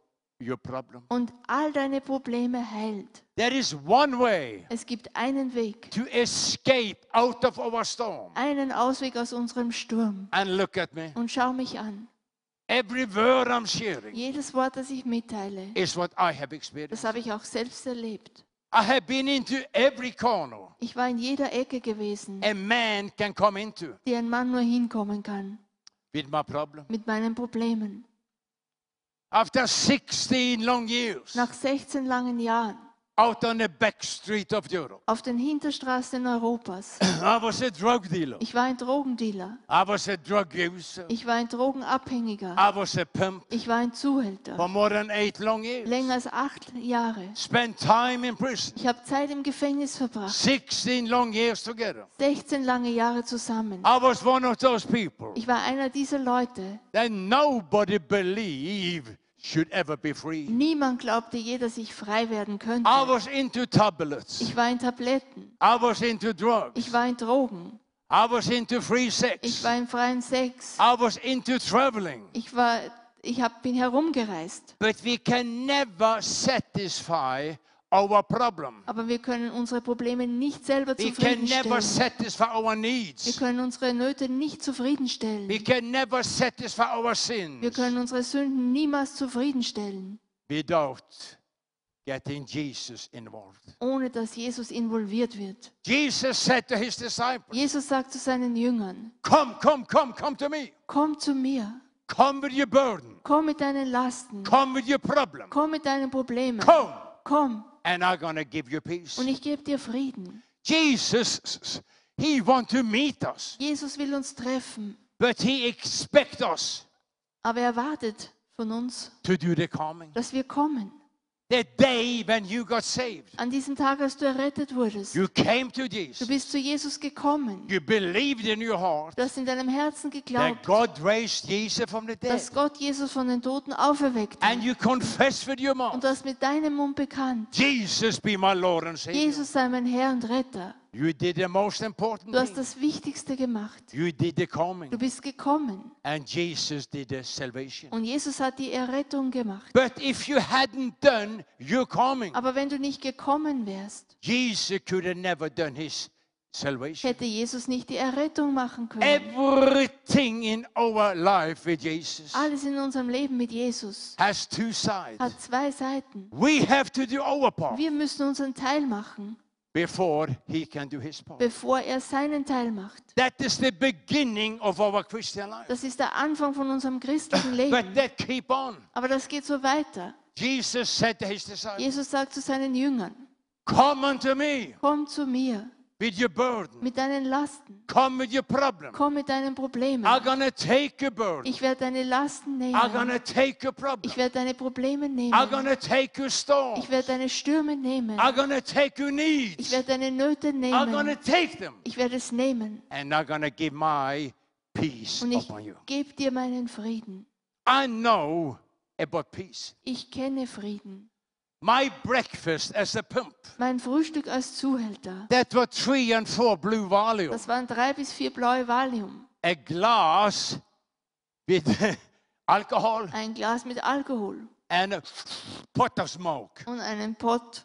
[1.10, 3.24] Und all deine Probleme heilt.
[3.36, 8.32] There is one way Es gibt einen Weg, to escape out of our storm.
[8.36, 10.28] einen Ausweg aus unserem Sturm.
[10.32, 11.12] And look at me.
[11.16, 12.08] Und schau mich an.
[12.68, 16.94] Every word I'm sharing Jedes Wort, das ich mitteile, is what I have experienced.
[16.94, 18.44] das habe ich auch selbst erlebt.
[18.74, 23.36] I have been into every corner Ich war in jeder Ecke gewesen, a man can
[23.36, 25.60] come into die ein Mann nur hinkommen kann
[26.14, 26.86] with my problem.
[26.90, 28.06] mit meinen Problemen.
[29.34, 32.78] After 16 long years Nach 16 langen Jahren
[33.16, 36.98] out on the back street of Europe, auf den Hinterstraßen Europas.
[37.02, 38.38] I was a drug dealer.
[38.40, 39.58] Ich war ein Drogendealer.
[39.70, 41.06] I was a drug user.
[41.10, 42.56] Ich war ein Drogenabhängiger.
[42.58, 44.56] I was a pimp Ich war ein Zuhälter.
[44.56, 45.88] for more than eight long years.
[45.88, 47.30] Länger als acht Jahre.
[47.36, 48.74] Spent time in prison.
[48.76, 50.34] Ich habe Zeit im Gefängnis verbracht.
[50.34, 52.08] 16 long years together.
[52.18, 53.80] 16 lange Jahre zusammen.
[53.86, 56.80] I was one of those people Ich war einer dieser Leute.
[56.94, 60.48] that nobody believed should ever be free.
[60.50, 62.90] Niemand glaubte je, dass ich frei werden könnte.
[62.90, 64.40] I was into tablets.
[64.42, 65.52] Ich war in Tabletten.
[65.62, 66.94] I was into Ich drugs.
[66.94, 67.80] war in Drogen.
[68.10, 69.64] I was into free Ich sex.
[69.64, 70.78] war in freien Sex.
[70.80, 72.24] I was into traveling.
[72.34, 72.80] Ich, war,
[73.22, 74.76] ich hab, bin herumgereist.
[74.80, 77.56] But we can never satisfy
[77.94, 78.84] our problem.
[78.86, 81.82] Aber wir können unsere Probleme nicht selber We can never zufriedenstellen.
[81.82, 83.38] satisfy our Wir needs.
[83.38, 85.48] können unsere Nöte nicht zufriedenstellen.
[85.48, 91.04] We can never satisfy our Wir sins können unsere Sünden niemals zufriedenstellen, without
[92.06, 93.62] getting Jesus involved.
[93.80, 95.72] ohne dass Jesus involviert wird.
[95.86, 100.50] Jesus said to his disciples, Jesus sagt zu seinen Jüngern, Come, come, come, come to
[100.50, 100.72] me.
[100.88, 103.18] komm zu mir, Come with your burden.
[103.24, 105.50] komm mit deinen Lasten, Come with your problem.
[105.50, 109.18] komm mit deinen Problemen, Come, komm and I'm going to give you peace.
[109.18, 110.44] und ich gebe dir Frieden.
[110.64, 111.82] Jesus,
[112.18, 116.86] he want to meet us, Jesus will uns treffen, but he expect us
[117.44, 120.12] aber er wartet von uns, to do the coming.
[120.14, 120.92] dass wir kommen.
[121.54, 125.72] The day when you got saved, An diesem Tag, als du errettet wurdest, you came
[125.72, 126.28] to du Jesus.
[126.28, 130.26] bist zu Jesus gekommen, You believed in your heart du hast in deinem Herzen that
[130.26, 132.32] geglaubt, God raised Jesus from the dead.
[132.32, 134.64] dass Gott Jesus von den Toten auferweckt And hat.
[134.64, 138.54] you confess with your mouth, Und du hast mit deinem Mund bekannt, Jesus be my
[138.54, 139.22] Lord and Savior.
[139.22, 140.74] Jesus sei mein Herr und Retter.
[140.96, 143.82] You did the most important Du hast das Wichtigste gemacht.
[143.92, 145.92] You did the Du bist gekommen.
[146.04, 147.92] And Jesus did the salvation.
[147.92, 149.74] Und Jesus hat die Errettung gemacht.
[149.74, 155.04] But if you hadn't done your coming, Aber wenn du nicht gekommen wärst, Jesus could
[155.04, 156.12] have never done his
[156.52, 157.10] salvation.
[157.10, 159.02] hätte Jesus nicht die Errettung machen können.
[159.02, 165.18] Everything in our life with Jesus Alles in unserem Leben mit Jesus has two sides.
[165.20, 166.30] hat zwei Seiten.
[166.32, 169.38] We have to do our part Wir müssen unseren Teil machen,
[169.74, 171.40] before he can do his part.
[171.40, 173.04] bevor er seinen Teil macht.
[173.16, 175.66] That is the beginning of our Christian life.
[175.68, 177.94] Das ist der Anfang von unserem christlichen But Leben.
[177.96, 178.78] that keep on.
[178.94, 180.14] Aber das geht so weiter.
[180.38, 183.16] Jesus said to his disciples, Jesus sagt zu seinen Jüngern,
[183.66, 185.70] Come unto me komm zu mir.
[186.04, 186.80] With your burden.
[186.82, 187.84] mit deinen Lasten.
[187.88, 188.92] Come with your problem.
[188.94, 190.06] Komm mit deinen Problemen.
[190.06, 191.46] I'm gonna take your burden.
[191.46, 192.94] Ich werde deine Lasten I'm nehmen.
[192.94, 194.02] gonna take your problem.
[194.12, 195.50] Ich werde deine Probleme I'm nehmen.
[195.50, 196.80] gonna take your storm.
[196.80, 198.20] Ich werde deine Stürme nehmen.
[198.20, 199.72] I'm gonna take your Ich needs.
[199.72, 201.24] werde deine Nöte I'm gonna nehmen.
[201.24, 201.76] take them.
[201.84, 202.82] Ich werde es nehmen.
[202.90, 204.34] And I'm gonna give my
[204.74, 205.76] peace Und ich upon you.
[205.86, 207.26] gebe dir meinen Frieden.
[207.68, 208.58] I know
[209.00, 209.74] about peace.
[209.86, 211.10] Ich kenne Frieden.
[211.64, 213.34] My breakfast as a pimp.
[213.58, 215.28] Mein Frühstück als Zuhälter.
[215.30, 217.32] That were three and four blue Valium.
[217.32, 219.30] Das waren drei bis vier blaue Valium.
[219.42, 220.60] A glass
[221.48, 221.64] with
[222.48, 225.02] alcohol Ein Glas mit Alkohol and a
[225.74, 226.66] pot of smoke.
[226.66, 227.64] und einen Pott.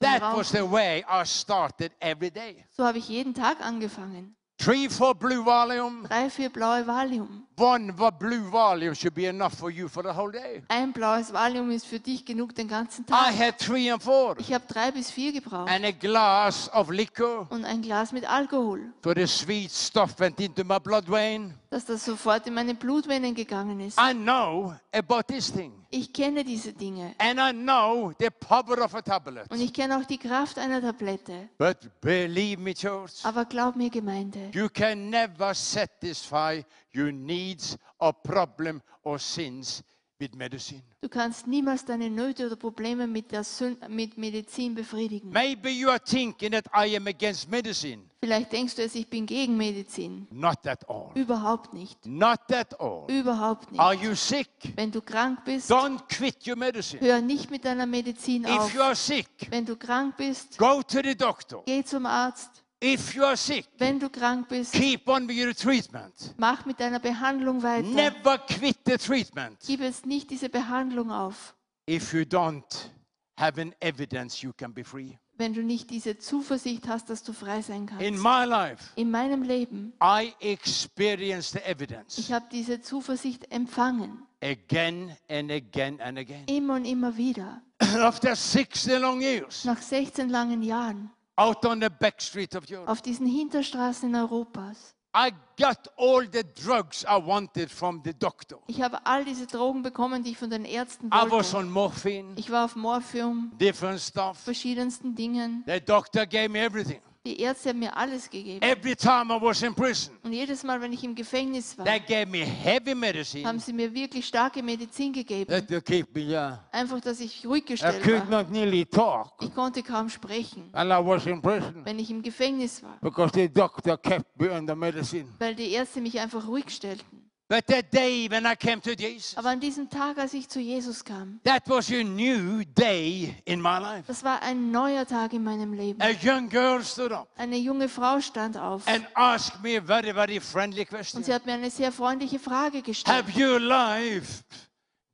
[0.00, 0.38] That Rauchen.
[0.38, 2.66] was the way I started every day.
[2.70, 4.36] So habe ich jeden Tag angefangen.
[4.58, 6.04] Three, four blue Valium.
[6.04, 7.45] Drei, vier blaue Valium.
[7.58, 10.62] One blue Valium should be enough for you for the whole day.
[10.68, 13.34] Ein blaues Valium ist für dich genug den ganzen I Tag.
[13.38, 14.36] had three and four.
[14.38, 15.70] Ich habe drei bis vier gebraucht.
[15.70, 17.46] And a glass of liquor.
[17.50, 21.54] Und ein Glas mit Alkohol, So the sweet stuff went into my blood vein.
[21.70, 23.98] dass das sofort in meine Blutvenen gegangen ist.
[23.98, 25.72] I know about this thing.
[25.88, 27.14] Ich kenne diese Dinge.
[27.16, 29.50] And I know the power of a tablet.
[29.50, 31.48] Und ich kenne auch die Kraft einer Tablette.
[31.56, 36.62] But believe me, church, Aber glaub mir, Gemeinde, you can never satisfy
[36.96, 39.82] your needs or problem or sins
[40.18, 40.82] with medicine.
[41.02, 43.44] du kannst niemals deine Nöte oder Probleme mit, der
[43.88, 45.30] mit Medizin befriedigen.
[45.30, 48.04] Maybe you are thinking that I am against medicine.
[48.20, 50.26] Vielleicht denkst du es, ich bin gegen Medizin.
[50.30, 51.10] Not at all.
[51.14, 52.04] Überhaupt nicht.
[52.06, 53.04] Not at all.
[53.08, 54.04] Überhaupt Are nicht.
[54.04, 54.48] you sick?
[54.74, 57.00] Wenn du krank bist, Don't quit your medicine.
[57.02, 58.74] hör nicht mit deiner Medizin If auf.
[58.74, 61.62] you are sick, Wenn du krank bist, go to the doctor.
[61.66, 62.64] geh zum Arzt.
[62.82, 66.34] If you are sick, Wenn du krank bist, keep on with your treatment.
[66.36, 67.88] mach mit deiner Behandlung weiter.
[67.88, 69.58] Never quit the treatment.
[69.66, 71.54] Gib jetzt nicht diese Behandlung auf.
[71.88, 72.90] If you don't
[73.38, 75.16] have an evidence, you can be free.
[75.38, 78.22] wenn du nicht diese Zuversicht hast, dass du frei sein In kannst.
[78.22, 84.26] my life, In meinem Leben, I experienced the evidence ich habe diese Zuversicht empfangen.
[84.42, 86.44] again and again and again.
[86.46, 87.62] Immer und immer wieder.
[87.80, 92.88] After 60 long years, Nach 16 langen Jahren out on the back street of Europe,
[92.90, 94.94] auf diesen Hinterstraßen Europas.
[95.18, 98.58] I got all the drugs I wanted from the doctor.
[98.66, 101.56] Ich habe all diese Drogen bekommen, die ich von den Ärzten I was wollte.
[101.56, 104.38] on morphine, Ich war auf Morphium, different stuff.
[104.40, 105.64] verschiedensten Dingen.
[105.66, 107.00] The doctor gave me everything.
[107.26, 108.62] Die Ärzte haben mir alles gegeben.
[108.62, 111.98] Every time I was in prison, Und jedes Mal, wenn ich im Gefängnis war, they
[111.98, 115.50] gave me heavy haben medicine sie mir wirklich starke Medizin gegeben.
[115.50, 118.42] that to keep me, uh, Einfach, dass ich ruhig I gestellt could war.
[118.44, 119.42] not nearly talk.
[119.42, 123.32] Ich konnte kaum sprechen, And I was in prison wenn ich im Gefängnis war, because
[123.34, 125.26] the doctor kept me on the medicine.
[125.40, 127.25] weil die Ärzte mich einfach ruhig stellten.
[127.48, 130.58] But that day when I came to Jesus, Aber an diesem Tag, als ich zu
[130.58, 134.02] Jesus kam, that was a new day in my life.
[134.08, 136.02] das war ein neuer Tag in meinem Leben.
[136.02, 140.12] A young girl stood up Eine junge Frau stand auf and asked me a very,
[140.12, 141.22] very friendly und question.
[141.22, 143.16] sie hat mir eine sehr freundliche Frage gestellt.
[143.16, 144.42] Have your life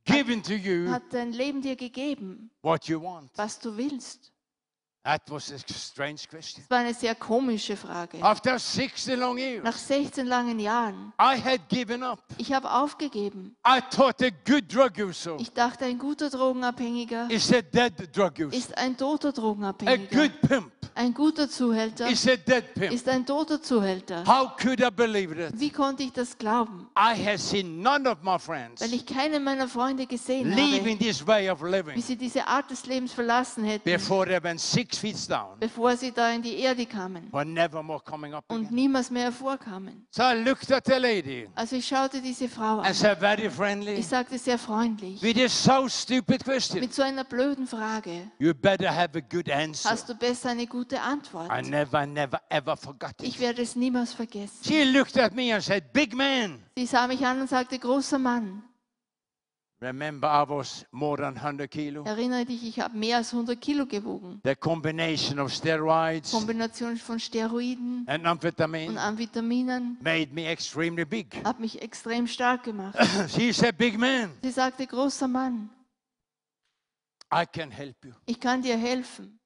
[0.07, 3.31] given to you Hat dein Leben dir gegeben, what you want?
[3.37, 4.32] was du willst?
[5.05, 6.63] That was a strange question.
[6.63, 8.23] Das war eine sehr komische Frage.
[8.23, 12.21] After 60 long years, Nach 16 langen Jahren, I had given up.
[12.39, 13.57] ich habe aufgegeben.
[13.67, 18.39] I thought a good drug user Ich dachte, ein guter Drogenabhängiger is a dead drug
[18.39, 18.57] user.
[18.57, 20.07] ist ein toter A Drogenabhängiger.
[20.29, 22.93] good pimp Ein guter Zuhälter is a dead pimp.
[22.93, 24.25] ist ein toter Zuhälter.
[24.27, 25.59] How could I believe that?
[25.59, 26.87] Wie konnte ich das glauben?
[26.97, 30.99] I had seen none of my friends Weil ich keinen meiner Freunde gesehen leaving habe,
[30.99, 34.61] this way of wie living sie diese Art des Lebens verlassen hätten, before they went
[34.93, 38.45] six feet down, bevor sie da in die Erde kamen but never more coming up
[38.49, 38.75] und again.
[38.75, 40.07] niemals mehr hervorkamen.
[40.11, 42.87] So I looked at the lady Also ich schaute diese Frau an.
[42.87, 47.03] and said, very friendly, Ich sagte sehr freundlich, with this so stupid question, mit so
[47.03, 49.91] einer blöden Frage, you better have a good answer.
[49.91, 51.51] hast du besser eine gute Antwort.
[51.51, 53.41] I never, never, ever forgot Ich it.
[53.41, 54.63] werde es niemals vergessen.
[54.65, 56.63] She looked at me and said, big man.
[56.77, 58.63] Sie sah mich an und sagte, großer Mann,
[59.83, 62.05] Remember, I was more than 100 kilo.
[62.05, 64.41] erinnere dich, ich habe mehr als 100 Kilo gewogen.
[64.45, 71.35] The combination of steroids Kombination von Steroiden and und amphetamine Amphetaminen made me extremely big.
[71.45, 72.97] hat mich extrem stark gemacht.
[73.37, 75.69] She said, big man, Sie sagte, großer Mann,
[77.35, 78.13] I can help you.
[78.27, 79.41] ich kann dir helfen.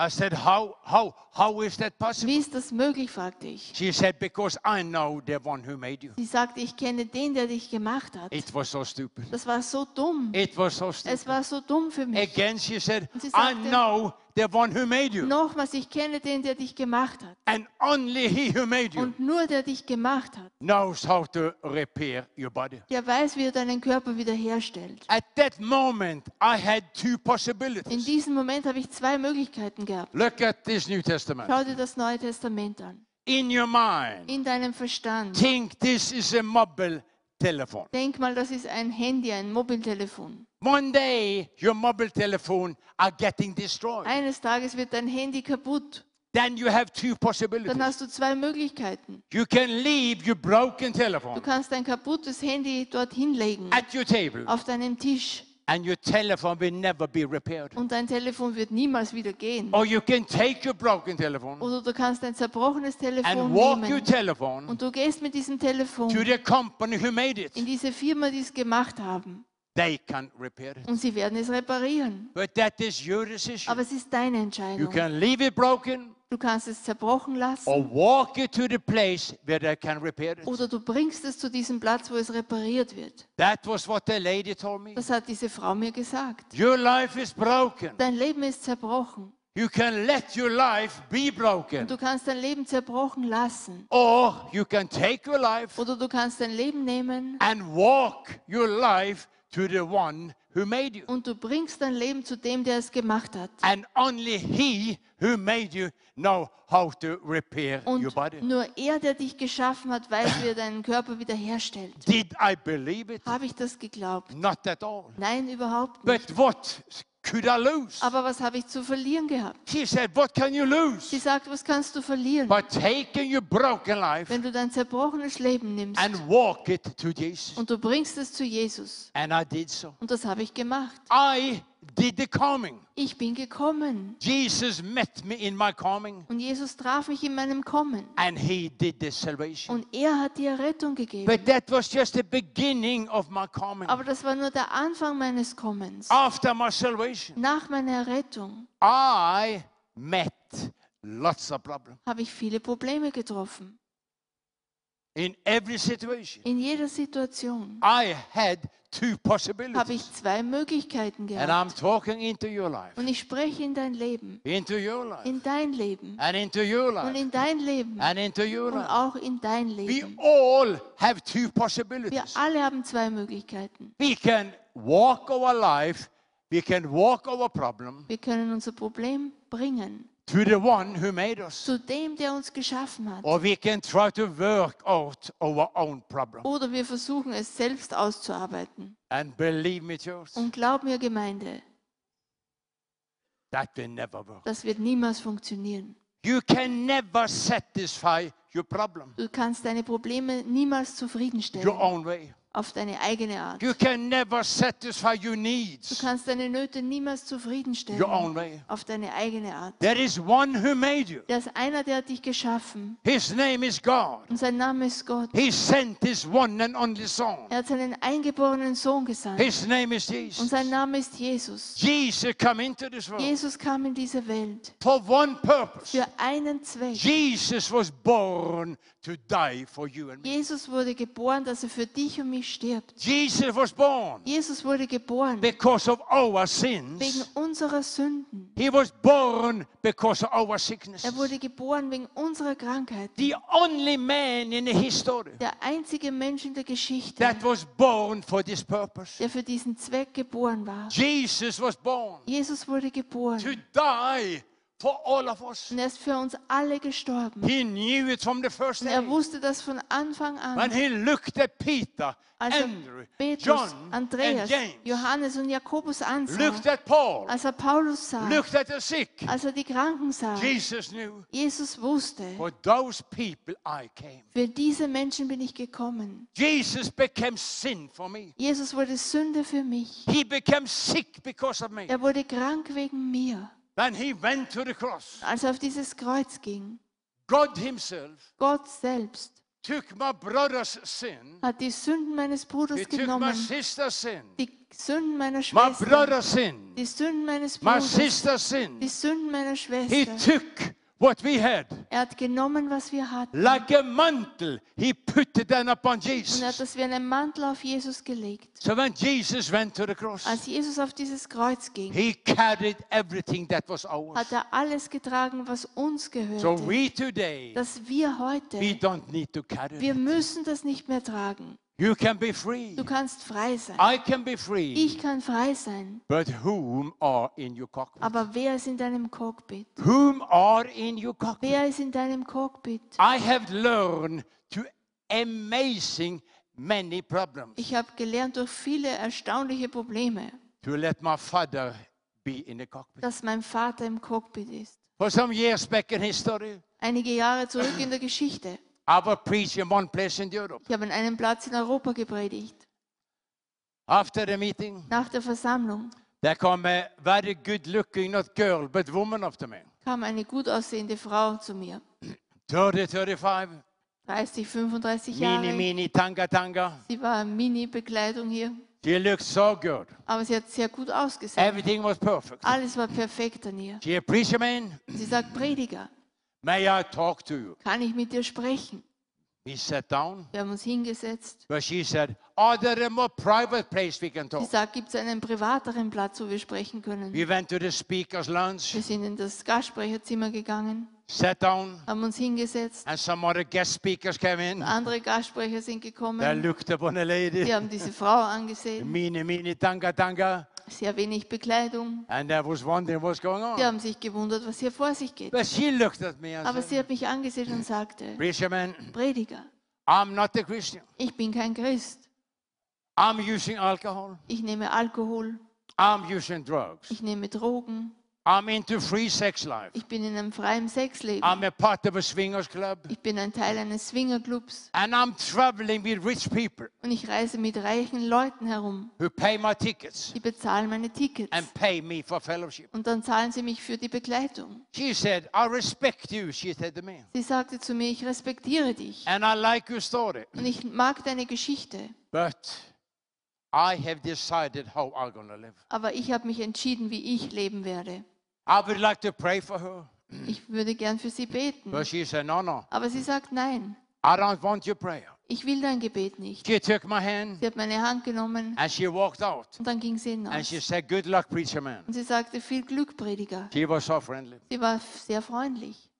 [0.00, 2.32] I said, how, how, how is that possible?
[2.32, 3.72] Wie ist das möglich, fragte ich.
[3.74, 6.12] She said, because I know the one who made you.
[6.16, 8.32] Sie sagte, ich kenne den, der dich gemacht hat.
[8.32, 9.24] It was so stupid.
[9.32, 10.30] Das war so dumm.
[10.32, 11.12] It was so stupid.
[11.14, 12.20] Es war so dumm für mich.
[12.32, 15.26] Again, she said, sie I sagte- know the one who made you.
[15.26, 17.36] Nochmals, ich kenne den, der dich gemacht hat.
[17.46, 21.52] And only he who made you Und nur der dich gemacht hat, knows how to
[21.64, 22.80] repair your body.
[22.88, 25.04] der weiß, wie er deinen Körper wiederherstellt.
[25.08, 28.04] At that moment, I had two In possibilities.
[28.04, 30.14] diesem Moment habe ich zwei Möglichkeiten gehabt.
[30.14, 31.50] Look at this New Testament.
[31.50, 33.04] Schau dir das Neue Testament an.
[33.24, 35.36] In your mind, In deinem Verstand.
[35.36, 37.02] think this is a mobile
[37.38, 37.86] telephone.
[37.92, 40.46] Denk mal, das ist ein Handy, ein Mobiltelefon.
[40.64, 44.06] One day, your mobile telephone are getting destroyed.
[44.06, 46.04] Eines Tages wird dein Handy kaputt.
[46.34, 47.78] Then you have two Dann possibilities.
[47.78, 49.22] hast du zwei Möglichkeiten.
[49.32, 54.04] You can leave your broken Du telephone kannst dein kaputtes Handy dorthin legen, at your
[54.04, 55.44] table, auf deinem Tisch.
[55.68, 57.76] And your telephone will never be repaired.
[57.76, 59.68] Und dein Telefon wird niemals wieder gehen.
[59.72, 63.76] Or you can take your broken telephone Oder du kannst ein zerbrochenes Telefon and walk
[63.82, 64.04] your nehmen.
[64.04, 67.56] telephone Und du gehst mit diesem to Telefon the company who made it.
[67.56, 69.44] in diese Firma, die es gemacht haben.
[69.74, 70.88] They can repair it.
[70.88, 72.30] Und sie werden es reparieren.
[72.34, 73.70] But that is your decision.
[73.70, 74.90] Aber es ist deine You Entscheidung.
[74.90, 79.34] can leave it broken Du kannst es zerbrochen or lassen walk it to the place
[79.46, 80.46] where they can repair it.
[80.46, 83.26] oder du bringst es zu diesem Platz, wo es repariert wird.
[83.38, 84.94] That was what the lady told me.
[84.94, 86.52] Das hat diese Frau mir gesagt.
[86.58, 87.92] Your life is broken.
[87.96, 89.32] Dein Leben ist zerbrochen.
[89.54, 91.80] You can let your life be broken.
[91.80, 93.86] Und du kannst dein Leben zerbrochen lassen.
[93.88, 98.68] Or you can take your life Oder du kannst dein Leben nehmen and walk your
[98.68, 101.04] life to the one who made you.
[101.06, 103.50] und du bringst dein Leben zu dem, der es gemacht hat.
[103.62, 108.42] And only he who made you know how to repair your Und body.
[108.42, 111.94] nur er, der dich geschaffen hat, weiß, wie er deinen Körper wiederherstellt.
[112.06, 113.24] Did I believe it?
[113.26, 114.34] Habe ich das geglaubt?
[114.34, 115.04] Not at all.
[115.16, 116.26] Nein, überhaupt nicht.
[116.26, 116.82] But what
[117.30, 118.02] could I lose?
[118.02, 119.58] Aber was habe ich zu verlieren gehabt?
[119.70, 120.70] She said, What can you Sie
[121.16, 121.20] lose?
[121.20, 125.74] sagt, was kannst du verlieren, By taking your broken life wenn du dein zerbrochenes Leben
[125.74, 127.56] nimmst and walk it to Jesus.
[127.56, 129.10] und du bringst es zu Jesus?
[129.14, 129.94] And I did so.
[130.00, 130.94] Und das habe ich gemacht.
[131.12, 131.62] I.
[132.94, 134.16] Ich bin gekommen.
[134.20, 138.04] Jesus met me in my coming Und Jesus traf mich in meinem Kommen.
[138.16, 139.76] and he did the salvation.
[139.76, 141.26] Und er hat dir Errettung gegeben.
[141.26, 143.88] But that was just the beginning of my coming.
[143.88, 146.10] Aber das war nur der Anfang meines Kommens.
[146.10, 149.60] After my salvation, Nach meiner Errettung I
[149.94, 150.32] met
[151.02, 153.78] lots of problems habe ich viele Probleme getroffen.
[155.14, 156.42] In every situation.
[156.44, 160.12] In jeder Situation I had two habe ich possibilities.
[160.12, 161.50] zwei Möglichkeiten And gehabt.
[161.50, 165.42] I'm talking into your life, Und ich spreche in dein Leben, into your life, in
[165.42, 168.88] dein Leben and into your und life, in dein Leben and into your und life.
[168.90, 170.18] auch in dein We Leben.
[170.18, 172.34] all have two Wir possibilities.
[172.36, 173.92] alle haben zwei Möglichkeiten.
[173.98, 176.08] We can walk our life,
[176.50, 181.40] we can walk our problem Wir können unser Problem bringen to the one who made
[181.42, 181.64] us.
[181.64, 183.24] zu dem, der uns geschaffen hat.
[183.24, 186.44] Or we can try to work out our own problem.
[186.44, 188.96] Oder wir versuchen es selbst auszuarbeiten.
[189.08, 191.62] And believe me, church, Und glaub mir, Gemeinde,
[193.50, 194.44] that will never work.
[194.44, 195.96] das wird niemals funktionieren.
[196.24, 202.34] You can never satisfy your problem Du kannst deine Probleme niemals zufriedenstellen your own way.
[202.52, 203.62] Auf deine eigene Art.
[203.62, 208.60] You can never satisfy your Du needs kannst deine Nöte niemals your own zufriedenstellen way.
[208.66, 209.78] auf deine eigene Art.
[209.80, 211.20] There is one who made you.
[211.28, 214.20] Da ist einer, der hat dich geschaffen His name is God.
[214.30, 215.28] und sein Name ist Gott.
[215.34, 217.36] He sent his one and only Son.
[217.50, 220.48] Er hat seinen eingeborenen Sohn gesandt His name is und Jesus.
[220.48, 221.74] sein Name ist Jesus.
[221.76, 225.96] Jesus come into this world Jesus kam in diese Welt for one purpose.
[225.96, 226.94] für einen Zweck.
[226.96, 228.76] Jesus was born
[229.08, 230.28] to die for you and me.
[230.30, 232.92] Jesus wurde geboren, dass er für dich und mich stirbt.
[232.98, 237.30] Jesus was born Jesus wurde geboren because of our wegen sins.
[237.34, 238.52] unserer Sünden.
[238.56, 241.04] He was born because of our sickness.
[241.04, 243.10] Er wurde geboren wegen unserer Krankheit.
[243.16, 248.22] The only man in the history Der einzige Mensch in der Geschichte, that was born
[248.22, 249.18] for this purpose.
[249.18, 250.88] der für diesen Zweck geboren war.
[250.90, 254.42] Jesus was born Jesus wurde to geboren die
[254.80, 255.70] for all of us.
[255.70, 257.42] und er ist für uns alle gestorben.
[257.46, 258.94] He knew it from the first Und day.
[258.94, 260.70] er wusste das von Anfang When an.
[260.70, 266.00] he looked at Peter, Als er Andrew, Petrus, John, and Andreas, James, Johannes und Jakobus
[266.02, 268.30] ansah, Paul, als er Paulus sah,
[268.78, 270.36] sick, als er die Kranken sah.
[270.36, 272.22] Jesus knew, Jesus wusste,
[274.32, 276.28] für diese Menschen bin ich gekommen.
[276.36, 276.92] Jesus.
[278.36, 280.04] Jesus wurde Sünde für mich.
[280.08, 281.88] He became sick because of me.
[281.88, 283.50] Er wurde krank wegen mir.
[283.78, 286.80] When he went to the cross, Als er auf dieses Kreuz ging,
[287.28, 289.32] God himself Gott selbst
[289.62, 294.22] took my brother's sin, hat die Sünden meines he Bruders took my genommen, sister's sin,
[294.36, 298.80] die Sünden meiner my Schwester, brother's sin, die Sünden meines my Bruders, sister's sin.
[298.80, 300.16] die Sünden meiner He Schwester.
[300.16, 301.66] took what we had.
[301.90, 303.40] Er hat genommen, was wir hatten.
[303.40, 306.56] Like a mantle, he put it then upon Und er hat Jesus.
[306.58, 308.48] das wie einen Mantel auf Jesus gelegt.
[308.62, 312.76] So when Jesus went to the cross, Als Jesus auf dieses Kreuz ging, he carried
[312.90, 314.18] everything that was ours.
[314.18, 316.66] hat er alles getragen, was uns So gehörte.
[316.68, 319.98] we today, Dass wir heute, we don't need to carry wir it.
[319.98, 321.58] müssen das nicht mehr tragen.
[321.80, 322.74] You can be free.
[322.74, 323.76] Du kannst frei sein.
[323.78, 324.74] I can be free.
[324.74, 326.00] Ich kann frei sein.
[326.08, 328.02] But whom are in your cockpit?
[328.02, 329.68] Aber wer ist in deinem Cockpit?
[329.76, 331.50] Whom are in your cockpit?
[331.50, 332.82] Wer ist in deinem Cockpit?
[332.98, 334.62] I have learned to
[335.08, 336.20] amazing
[336.56, 341.76] many problems Ich habe gelernt durch viele erstaunliche Probleme, to let my father
[342.24, 343.04] be in the cockpit.
[343.04, 344.80] dass mein Vater im Cockpit ist.
[344.98, 348.58] For some years back in history, Einige Jahre zurück in der Geschichte.
[349.04, 350.62] Would preach in one place in Europe.
[350.66, 352.56] Ich habe an einem Platz in Europa gepredigt.
[353.86, 355.90] After the meeting, Nach der Versammlung
[356.22, 359.62] there come a very good looking, not girl, but woman after me.
[359.84, 361.80] kam eine gut aussehende Frau zu mir.
[362.48, 363.62] 30, 35,
[364.06, 365.52] 30, 35 mini, Jahre.
[365.56, 366.80] mini, tanga, tanga.
[366.88, 368.52] Sie war Mini-Bekleidung hier.
[368.84, 369.86] She looked so good.
[370.06, 371.46] Aber sie hat sehr gut ausgesehen.
[371.46, 372.42] Everything was perfect.
[372.44, 373.78] Alles war perfekt an ihr.
[373.84, 374.78] She a preacher man.
[374.88, 375.88] Sie sagt, Prediger,
[376.42, 377.56] May I talk to you?
[377.64, 378.82] kann ich mit dir sprechen?
[379.44, 380.26] We sat down.
[380.30, 381.46] Wir haben uns hingesetzt.
[381.48, 384.50] But she said, Are there a more private place we can Sie talk?
[384.50, 387.12] sagt, gibt es einen privateren Platz, wo wir sprechen können?
[387.14, 392.04] We went to the speaker's lounge, Wir sind in das Gastsprecherzimmer gegangen, sat down, haben
[392.04, 392.86] uns hingesetzt.
[392.86, 394.62] and some other guest speakers came in.
[394.62, 396.42] Andere Gastsprecher sind They gekommen.
[396.42, 398.88] looked upon a Sie lady, haben diese Frau angesehen.
[398.90, 402.04] mini, mini, tanga, tanga, Sehr wenig Bekleidung.
[402.08, 403.66] and they was wondering what's going Sie on.
[403.66, 405.30] haben sich gewundert, was hier vor sich geht.
[405.32, 408.74] But she looked at me and Aber sie hat mich angesehen und sagte, Preacher man,
[408.92, 409.44] Prediger,
[409.86, 410.82] I'm not a Christian.
[410.96, 412.08] ich bin kein Christ.
[412.96, 414.18] I'm using alcohol.
[414.26, 415.38] Ich nehme Alkohol,
[415.78, 416.90] I'm using drugs.
[416.90, 417.92] ich nehme Drogen,
[418.26, 419.70] I'm into free sex life.
[419.72, 421.22] ich bin in einem freien Sexleben.
[421.24, 422.78] I'm a part of a swingers club.
[422.90, 427.38] Ich bin ein Teil eines Swingerclubs And I'm traveling with rich people und ich reise
[427.38, 428.90] mit reichen Leuten herum.
[428.98, 432.68] who pay my tickets Die bezahlen meine Tickets and pay me for fellowship.
[432.74, 434.60] und dann zahlen sie mich für die Begleitung.
[434.76, 437.06] She said, I respect you, she said to me.
[437.14, 440.26] Sie sagte zu mir, ich respektiere dich And I like your story.
[440.34, 441.78] und ich mag deine Geschichte,
[442.10, 442.36] But
[443.52, 445.54] I have decided how I'm to live.
[445.68, 448.04] aber ich habe mich entschieden, wie ich leben werde.
[448.48, 449.88] I would like to pray for her.
[450.26, 451.70] Ich würde gern für sie beten.
[451.70, 455.16] But she said, No, no, Aber sie sagt, nein, I don't want your prayer.
[455.28, 456.46] ich will dein Gebet nicht.
[456.46, 459.46] She took my hand Sie hat meine Hand genommen and she walked out.
[459.58, 460.48] und dann ging sie And hinaus.
[460.48, 461.84] she said, Good luck, preacher man.
[461.86, 463.50] Und sie sagte, viel Glück, Prediger.
[463.52, 464.38] She was so friendly.
[464.50, 465.90] Sie war sehr freundlich.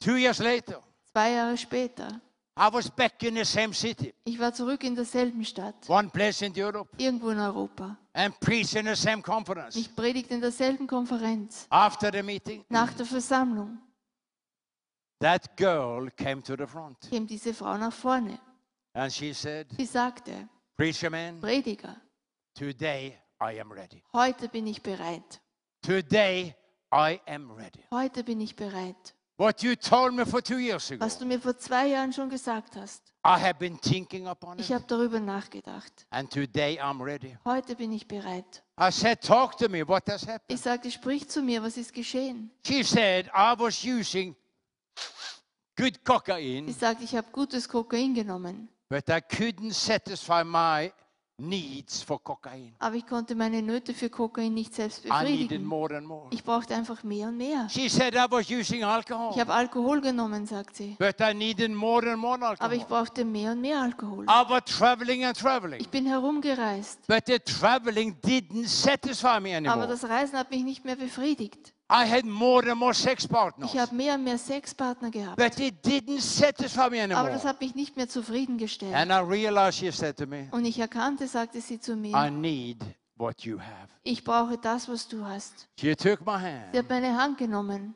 [0.00, 0.82] Two years later,
[1.12, 2.20] Zwei Jahre später,
[2.58, 6.40] I was back in the same city, ich war zurück in derselben Stadt, one place
[6.40, 7.98] in Europe, irgendwo in Europa.
[8.14, 9.76] and preached in the same conference.
[9.76, 11.66] Ich predigte in derselben Konferenz.
[11.68, 13.76] After the meeting, Nach der Versammlung
[15.20, 18.38] that girl came to the front kam diese Frau nach vorne.
[18.94, 20.48] and she said, Sie sagte,
[20.78, 21.96] Preacher man, Prediger,
[22.54, 24.02] today I am ready.
[24.14, 25.42] heute bin ich bereit.
[25.82, 26.54] Today
[26.90, 27.84] I am ready.
[27.92, 29.14] Heute bin ich bereit.
[29.38, 32.30] What you told me for two years ago, Was du mir vor zwei Jahren schon
[32.30, 36.06] gesagt hast, I have been thinking upon ich it, habe darüber nachgedacht.
[36.10, 37.36] and today I'm ready.
[37.44, 38.62] Heute bin ich bereit.
[38.80, 40.44] I said, Talk to me, what has happened?
[40.48, 42.50] Ich sagte, sprich zu mir, was ist geschehen?
[42.66, 44.34] She said, I was using
[45.76, 50.90] good Sie cocaine, sagt, ich habe gutes Kokain genommen, but I couldn't satisfy my
[51.38, 52.72] needs for cocaine.
[52.78, 55.64] aber ich konnte meine Nöte für Kokain nicht selbst befriedigen.
[55.64, 56.28] more more.
[56.30, 57.68] Ich brauchte einfach mehr und mehr.
[57.68, 61.70] She said, I was using Ich alcohol, habe Alkohol genommen, sagt sie, but I needed
[61.72, 62.86] more and more aber ich alcohol.
[62.88, 64.24] brauchte mehr und mehr Alkohol.
[64.24, 69.68] I was traveling and traveling, Ich bin herumgereist, but the traveling didn't satisfy me aber
[69.68, 69.88] anymore.
[69.88, 71.74] das Reisen hat mich nicht mehr befriedigt.
[71.88, 75.58] I had more and more sex partners, Ich habe mehr und mehr Sexpartner gehabt, but
[75.60, 77.30] it didn't satisfy me aber anymore.
[77.30, 78.92] das hat mich nicht mehr zufriedengestellt.
[78.92, 82.30] And I realized, she said to me, Und ich erkannte, sagte sie zu I mir,
[82.32, 82.82] need
[83.16, 83.88] what you have.
[84.02, 85.68] ich brauche das, was du hast.
[85.78, 86.76] She took my Sie hand.
[86.76, 87.94] hat meine Hand genommen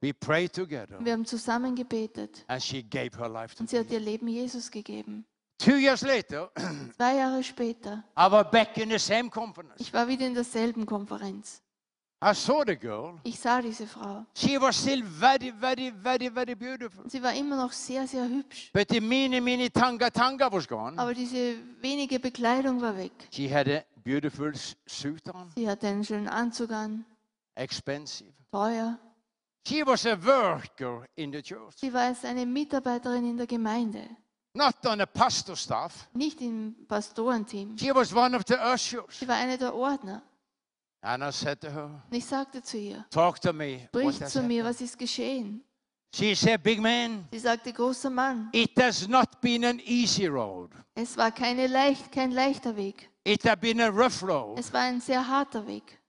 [0.00, 2.44] We prayed together, wir haben zusammen gebetet.
[2.46, 5.24] and she gave her life to Und sie hat ihr Leben Jesus gegeben.
[5.58, 6.52] Two years later,
[6.96, 9.74] Zwei Jahre später, I was back in the same conference.
[9.78, 11.62] ich war wieder in derselben Konferenz.
[12.28, 13.20] I saw the girl.
[13.22, 14.26] Ich sah diese Frau.
[14.34, 17.04] She was still very, very, very, very beautiful.
[17.08, 18.70] Sie war immer noch sehr, sehr hübsch.
[18.72, 20.98] But the mini, mini tanga tanga was gone.
[20.98, 23.12] Aber diese wenige Bekleidung war weg.
[23.30, 24.52] She had a beautiful
[24.86, 27.04] suit on, Sie hatte einen schönen Anzug an,
[27.54, 28.32] expensive.
[28.50, 28.98] teuer.
[29.64, 34.00] She was a worker in the church, Sie war jetzt eine Mitarbeiterin in der Gemeinde,
[34.54, 36.08] not on a pastor staff.
[36.14, 37.76] nicht im Pastorenteam.
[37.78, 39.18] She was one of the ushers.
[39.20, 40.22] Sie war eine der Ordner.
[41.14, 43.86] Und ich sagte zu ihr, Talk to me.
[43.88, 45.62] Sprich zu mir, happened?" was ist geschehen?
[46.14, 50.70] She said, Big man, Sie sagte, großer Mann, it has not been an easy road.
[50.94, 53.10] es war keine leicht, kein leichter Weg.
[53.24, 54.58] It has been a rough road.
[54.58, 56.00] Es war ein sehr harter Weg.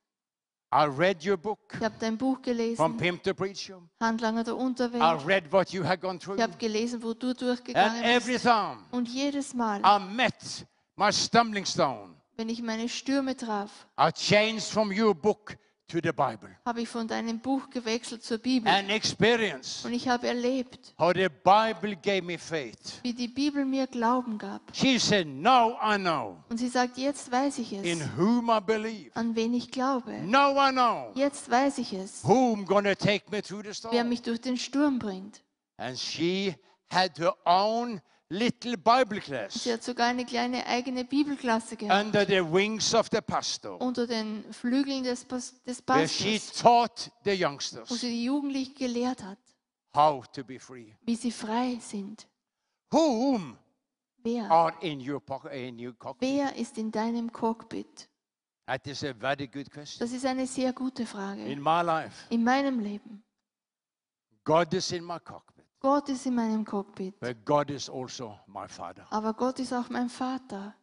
[0.74, 3.82] I read your book Ich habe dein Buch from gelesen, Pimp to Preacher.
[4.02, 5.26] Handlanger der I Unterwelt.
[5.26, 6.36] read what you had gone through.
[6.38, 8.46] Ich habe gelesen, wo du And durchgegangen every bist.
[8.46, 10.66] time Und jedes Mal, I met
[10.98, 15.58] my stumbling stone, wenn ich meine Stürme traf, I changed from your book
[15.88, 16.56] to the Bible.
[16.66, 18.72] habe ich von deinem Buch gewechselt zur Bibel.
[18.72, 23.00] And experience Und ich habe erlebt, how the Bible gave me faith.
[23.02, 24.62] wie die Bibel mir Glauben gab.
[24.74, 28.60] She said, Now I know Und sie sagt, jetzt weiß ich in es, whom I
[28.60, 29.10] believe.
[29.16, 30.12] an wen ich glaube.
[30.22, 34.10] Now I know Jetzt weiß ich es, whom gonna take me through the wer storm.
[34.10, 35.42] mich durch den Sturm bringt.
[35.78, 36.54] And she
[36.92, 38.00] had her own
[38.30, 42.06] little Bible class Sie hat sogar eine kleine eigene Bibelklasse gehabt.
[42.06, 46.62] under the wings of the pastor, Unter den Flügeln des, Pas des where she Pastors,
[46.62, 49.38] taught the wo youngsters sie die Jugendlichen gelehrt hat,
[49.96, 50.94] how to be free.
[51.04, 52.28] wie sie frei sind.
[52.92, 53.58] Whom
[54.24, 54.50] Wer?
[54.52, 56.28] are in your pocket, in your cockpit?
[56.30, 58.10] Wer ist in deinem Cockpit?
[58.66, 60.00] That is a very good question.
[60.00, 61.46] Das ist eine sehr gute Frage.
[61.46, 63.24] In my life, In meinem Leben.
[64.44, 67.20] God is in my cockpit, Gott ist in meinem Cockpit.
[67.20, 69.06] but God is also my Father.
[69.12, 70.74] Aber Gott ist auch mein Vater.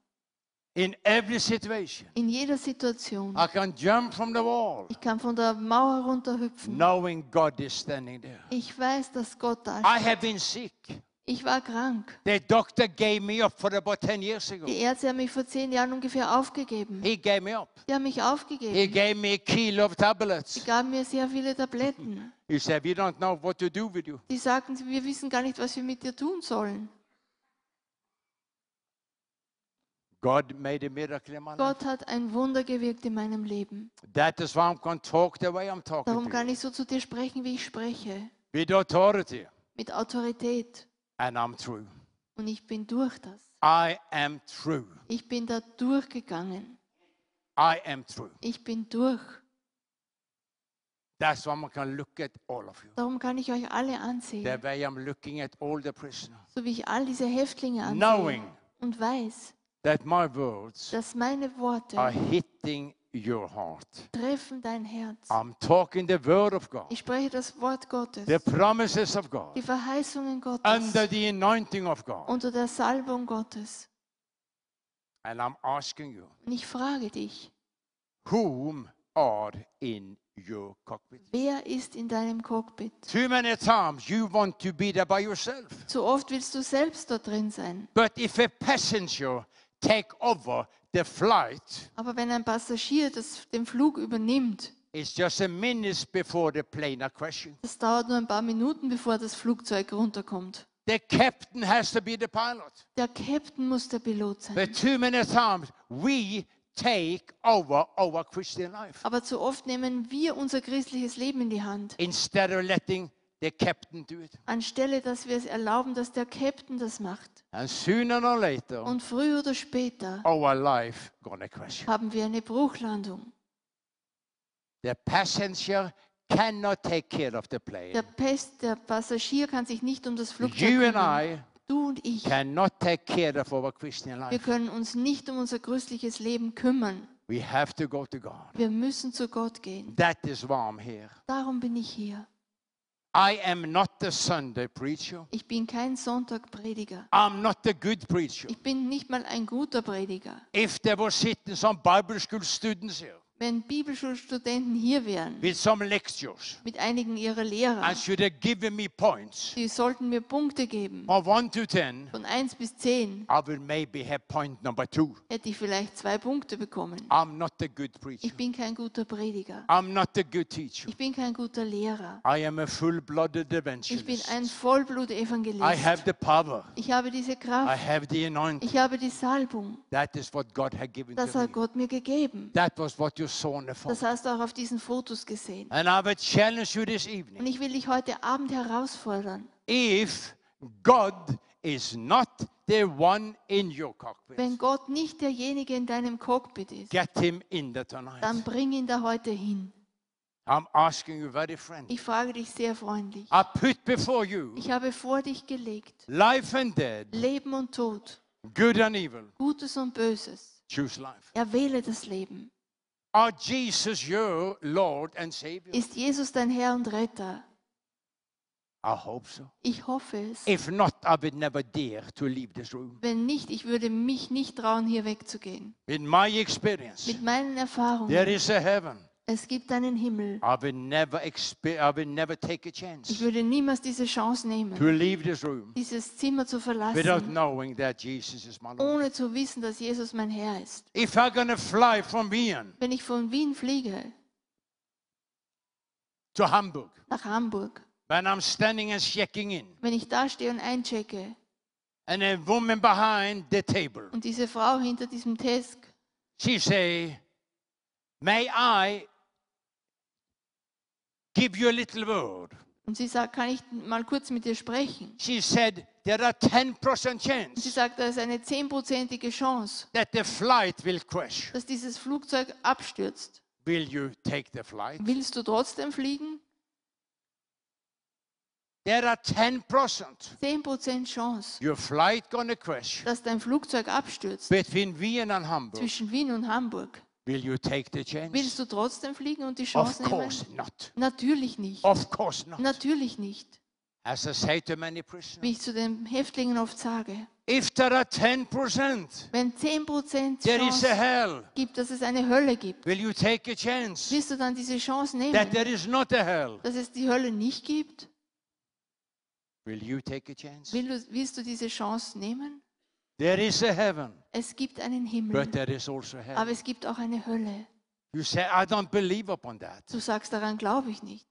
[0.76, 3.32] In every situation, In jeder Situation.
[3.36, 6.74] I can jump from the wall, Ich kann von der Mauer runterhüpfen.
[6.76, 8.40] knowing God is standing there.
[8.50, 10.06] Ich weiß, dass Gott da I ist.
[10.06, 10.72] have been sick.
[11.26, 12.18] Ich war krank.
[12.26, 14.66] The doctor gave me up for about 10 years ago.
[14.66, 17.00] Die Ärzte haben mich vor zehn Jahren ungefähr aufgegeben.
[17.02, 17.70] He gave me up.
[17.88, 18.92] Die haben mich He aufgegeben.
[18.92, 20.64] gave me a kilo of Sie tablets.
[20.66, 22.30] gaben mir sehr viele Tabletten.
[22.48, 24.18] He said, We don't know what to do with you.
[24.30, 26.90] Die sagten, wir wissen gar nicht, was wir mit dir tun sollen.
[30.20, 31.58] God made a miracle in my life.
[31.58, 33.90] Gott hat ein Wunder gewirkt in meinem Leben.
[34.12, 36.68] That is why I'm going to talk the way I'm talking Darum kann ich so
[36.70, 38.28] zu dir sprechen, wie ich spreche.
[38.52, 39.46] With authority.
[39.74, 40.86] Mit Autorität.
[41.16, 41.86] And I'm true.
[42.36, 43.40] Und ich bin durch das.
[43.62, 44.86] I am true.
[45.08, 46.78] Ich bin da durchgegangen.
[47.58, 48.30] I am true.
[48.40, 49.20] Ich bin durch.
[51.20, 52.90] That's why I can look at all of you.
[52.96, 54.62] Darum kann ich euch alle The ansehen.
[54.62, 56.40] way I'm looking at all the prisoners.
[56.48, 58.56] So wie ich all diese Häftlinge Knowing ansehe.
[58.80, 59.54] Und weiß,
[59.84, 63.86] that my words dass meine are Worte hitting your heart.
[64.12, 65.30] treffen dein Herz.
[65.30, 66.86] I'm talking the word of God.
[66.90, 68.26] Ich spreche das Wort Gottes.
[68.26, 69.54] The promises of God.
[69.54, 70.70] Die Verheißungen Gottes.
[70.70, 72.28] Under the anointing of God.
[72.28, 73.88] Unter der Salbung Gottes.
[75.22, 77.50] And I'm asking you, Und ich frage dich,
[78.30, 81.22] whom are in your cockpit?
[81.32, 82.92] wer ist in deinem Cockpit?
[83.10, 85.68] Too many times you want to be there by yourself.
[85.86, 87.88] So oft willst du selbst dort drin sein.
[87.94, 89.46] But if a passenger
[89.80, 95.48] take over the flight, Aber wenn ein Passagier das, den Flug übernimmt, it's just a
[95.48, 97.56] minute before the plane are crashing.
[97.62, 100.66] das dauert nur ein paar Minuten, bevor das Flugzeug runterkommt.
[100.86, 102.72] The captain has to be the pilot.
[102.98, 104.54] Der Captain muss der Pilot sein.
[104.54, 106.44] But too many times we
[106.76, 111.62] take over our Christian life Aber zu oft nehmen wir unser christliches Leben in die
[111.62, 114.30] Hand, instead of letting the captain do it.
[114.44, 117.30] anstelle dass wir es erlauben, dass der Captain das macht.
[117.54, 121.86] And sooner or later, Und früher oder später our life gonna crash.
[121.86, 123.32] haben wir eine Bruchlandung.
[124.82, 125.92] The passenger
[126.28, 127.92] cannot take care of the plane.
[127.92, 131.24] Der, Pest, der Passagier kann sich nicht um das Flugzeug You and kümmern.
[131.34, 134.44] I Du und ich, cannot take care of our Christian wir life.
[134.44, 137.08] können uns nicht um unser christliches Leben kümmern.
[137.28, 138.34] We have to go to God.
[138.52, 139.96] Wir müssen zu Gott gehen.
[139.96, 141.08] That is why I'm here.
[141.26, 142.26] Darum bin ich hier.
[143.16, 145.28] I am not the Sunday preacher.
[145.30, 147.06] Ich bin kein Sonntagprediger.
[147.12, 148.48] I'm not the good preacher.
[148.50, 150.40] Ich bin nicht mal ein guter Prediger.
[150.52, 155.84] If there were sitting some Bible school students here Wenn Bibelschulstudenten hier wären, with some
[155.84, 160.66] lectures mit einigen ihrer Lehrer, and should have given me points die sollten mir Punkte
[160.68, 161.04] geben.
[161.06, 165.14] from 1 to 10, Von 1 bis 10 I will maybe have point number 2.
[165.28, 167.00] hätte ich vielleicht zwei Punkte bekommen.
[167.10, 168.24] I'm not the good preacher.
[168.24, 169.64] Ich bin kein guter Prediger.
[169.68, 170.88] I'm not the good teacher.
[170.88, 172.20] Ich bin kein guter Lehrer.
[172.24, 174.30] I am a full-blooded Ich bin evangelist.
[174.30, 175.84] ein I Vollblutevangelist.
[175.84, 176.64] have the power.
[176.76, 177.84] Ich habe diese I Kraft.
[177.86, 178.68] have the anointing.
[178.68, 179.78] Ich habe die Salbung.
[179.90, 181.52] That is what God had given Das hat me.
[181.52, 182.50] Gott mir gegeben.
[182.54, 183.26] That was what you
[183.86, 185.70] Das hast du auch auf diesen Fotos gesehen.
[185.70, 189.48] And I will challenge you this Und ich will dich heute Abend herausfordern.
[189.68, 190.34] If
[190.82, 191.14] God
[191.62, 192.28] is not
[192.66, 197.42] the one in your cockpit, Wenn Gott nicht derjenige in deinem Cockpit ist, get him
[197.50, 198.22] in there tonight.
[198.22, 199.72] dann bring ihn da heute hin.
[200.46, 201.94] I'm asking you very friendly.
[201.94, 203.26] Ich frage dich sehr freundlich.
[203.32, 208.20] I put before you Ich habe vor dich gelegt, life and death, Leben und Tod,
[208.54, 209.32] good and evil.
[209.38, 210.62] Gutes und Böses.
[210.70, 211.30] Choose life.
[211.32, 212.50] Erwähle das Leben.
[215.72, 217.44] Ist Jesus dein Herr und Retter?
[218.86, 219.50] I hope so.
[219.62, 220.46] Ich hoffe es.
[220.46, 222.98] If not, I would never dare to leave this room.
[223.00, 225.74] Wenn nicht, ich würde mich nicht trauen, hier wegzugehen.
[225.86, 228.08] In my experience, Mit meinen Erfahrungen.
[228.08, 228.98] there is a heaven.
[229.26, 230.36] Es gibt einen Himmel.
[230.42, 234.76] I will never I will never take a Ich chance würde niemals diese Chance nehmen,
[234.76, 238.80] to leave this room dieses Zimmer zu without verlassen, knowing that Jesus is my Lord.
[238.80, 240.84] ohne zu wissen, dass Jesus mein Herr ist.
[240.94, 244.12] If I'm gonna fly from Wien Wenn ich von Wien fliege
[246.34, 250.60] to Hamburg, nach Hamburg, when I'm standing and checking in, wenn ich da stehe und
[250.60, 251.34] einchecke
[252.06, 255.78] and a woman behind the table, und diese Frau hinter diesem Desk,
[256.38, 257.18] she say,
[258.20, 259.08] "May I
[261.34, 262.50] give you a little word?"
[262.86, 265.14] und sie sagt, kann ich mal kurz mit dir sprechen?
[265.18, 270.08] She said, "There are 10% Und sie chance sagt, da ist eine zehnprozentige Chance, that
[270.12, 271.50] the flight will crash.
[271.52, 273.42] dass dieses Flugzeug abstürzt.
[273.64, 276.40] Will you take the flight?" Willst du trotzdem fliegen?
[278.86, 279.62] There are 10%
[280.42, 285.80] 10% Chance, your flight gonna crash dass dein Flugzeug abstürzt between Wien and Hamburg.
[285.80, 287.00] zwischen Wien und Hamburg.
[287.26, 288.56] Will you take the Willst chance?
[288.56, 290.10] du trotzdem fliegen und die Of Chance nehmen?
[290.20, 290.92] course not.
[290.94, 291.82] Natürlich nicht.
[291.84, 292.58] Of course not.
[292.60, 293.60] Natürlich nicht.
[294.06, 297.96] As I say to many Wie prisoners, ich zu den Häftlingen oft sage, if there
[297.96, 301.44] are 10%, wenn 10% there is a Chance hell.
[301.54, 304.76] gibt, dass es eine Hölle gibt, Will you take a chance willst du dann diese
[304.76, 306.58] Chance that nehmen, there is not a hell?
[306.62, 308.10] dass es die Hölle nicht gibt?
[309.64, 310.74] Will you take a chance?
[310.74, 312.60] Will du, willst du diese Chance nehmen?
[313.18, 316.52] There is a heaven, Es gibt einen but Himmel, there is also a aber hell.
[316.52, 317.66] es gibt auch eine Hölle.
[318.12, 319.84] You say, I don't believe upon that.
[319.90, 321.26] Du sagst, daran glaube ich nicht.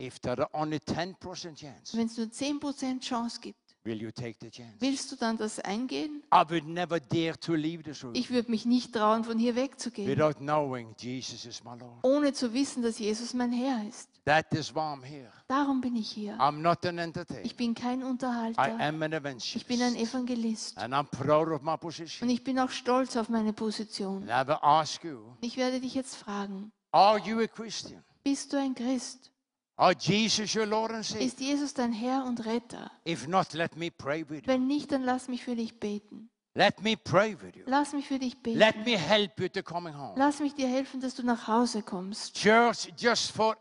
[0.00, 4.36] If there are only 10% chance, Wenn es nur 10% Chance gibt, will you take
[4.40, 4.74] the chance?
[4.80, 6.22] willst du dann das eingehen?
[6.34, 9.54] I would never dare to leave this room Ich würde mich nicht trauen, von hier
[9.56, 11.98] wegzugehen, without knowing Jesus is my Lord.
[12.02, 14.08] ohne zu wissen, dass Jesus mein Herr ist.
[14.24, 15.32] That is why I'm here.
[15.46, 16.34] Darum bin ich hier.
[16.38, 17.44] I'm not an entertainer.
[17.44, 18.62] Ich bin kein I Unterhalter.
[18.78, 20.76] am an Ich bin ein evangelist.
[20.76, 20.78] Evangelist.
[20.78, 22.28] And I'm proud of my Und position.
[22.28, 24.28] ich bin auch stolz auf meine Position.
[24.28, 28.04] And I will ask you, Und ich werde dich jetzt fragen, are you a Christian?
[28.22, 29.30] bist du ein Christ?
[29.78, 31.26] Are Jesus your Lord and Savior?
[31.26, 32.90] Ist Jesus dein Herr und Retter?
[33.28, 34.46] Not, let me pray with you.
[34.46, 36.30] Wenn nicht, dann lass mich für dich beten.
[36.54, 37.62] Let me pray with you.
[37.66, 38.84] Lass mich für dich Let beten.
[38.84, 40.14] me help you to coming home.
[40.16, 42.34] Lass mich dir helfen, dass du nach Hause kommst.
[42.34, 43.56] Church, just for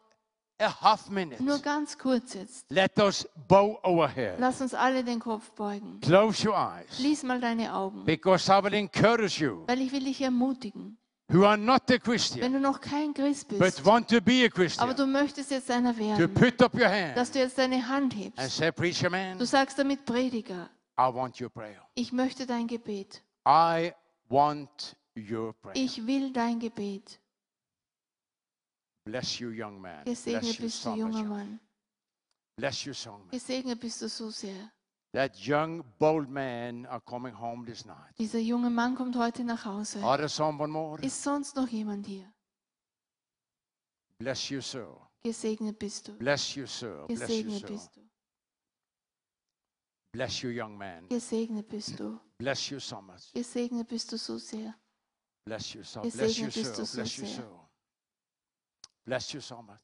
[0.59, 2.65] a half minute, Nur ganz kurz jetzt.
[2.71, 4.39] let us bow our head.
[4.39, 5.99] Lass uns alle den Kopf beugen.
[6.01, 6.97] Close your eyes.
[6.97, 10.97] Schließ mal deine Augen, Because I will encourage you weil ich will dich ermutigen.
[11.29, 14.43] Who are not a Wenn Christian, du noch kein Christ but bist, want to be
[14.43, 17.39] a aber Christian, du möchtest jetzt einer to werden, put up your hand dass du
[17.39, 18.57] jetzt deine Hand and hebst.
[18.57, 21.81] say, Preacher man, Du sagst damit, Prediger, I want your prayer.
[21.95, 23.21] ich möchte dein Gebet.
[23.45, 23.93] I
[24.29, 25.75] want your prayer.
[25.75, 27.19] Ich will dein Gebet.
[29.05, 30.03] Bless you, young man.
[30.03, 31.59] Gesegnet Bless you bist du, junger Mann.
[32.57, 32.93] Bless you.
[33.31, 34.71] Gesegnet bist du so sehr.
[35.17, 38.13] That young, bold man are coming home this night.
[38.19, 39.99] Dieser junge Mann kommt heute nach Hause.
[40.03, 41.01] Are there someone more?
[41.01, 42.31] Ist sonst noch jemand hier?
[44.19, 44.87] Bless you, sir.
[45.23, 46.11] Gesegnet bist du.
[46.19, 47.07] Bless you, sir.
[47.07, 48.01] Bless you, Gesegnet bist du.
[50.13, 51.07] Bless you, young man.
[51.09, 52.19] Gesegnet bist du.
[52.37, 53.33] Bless you so much.
[53.33, 54.75] Gesegnet bist du so sehr.
[55.47, 56.01] Bless you, so.
[56.01, 56.85] Gesegnet Bless you, sir.
[56.85, 57.59] so Bless you, sir.
[59.03, 59.81] Bless you so much.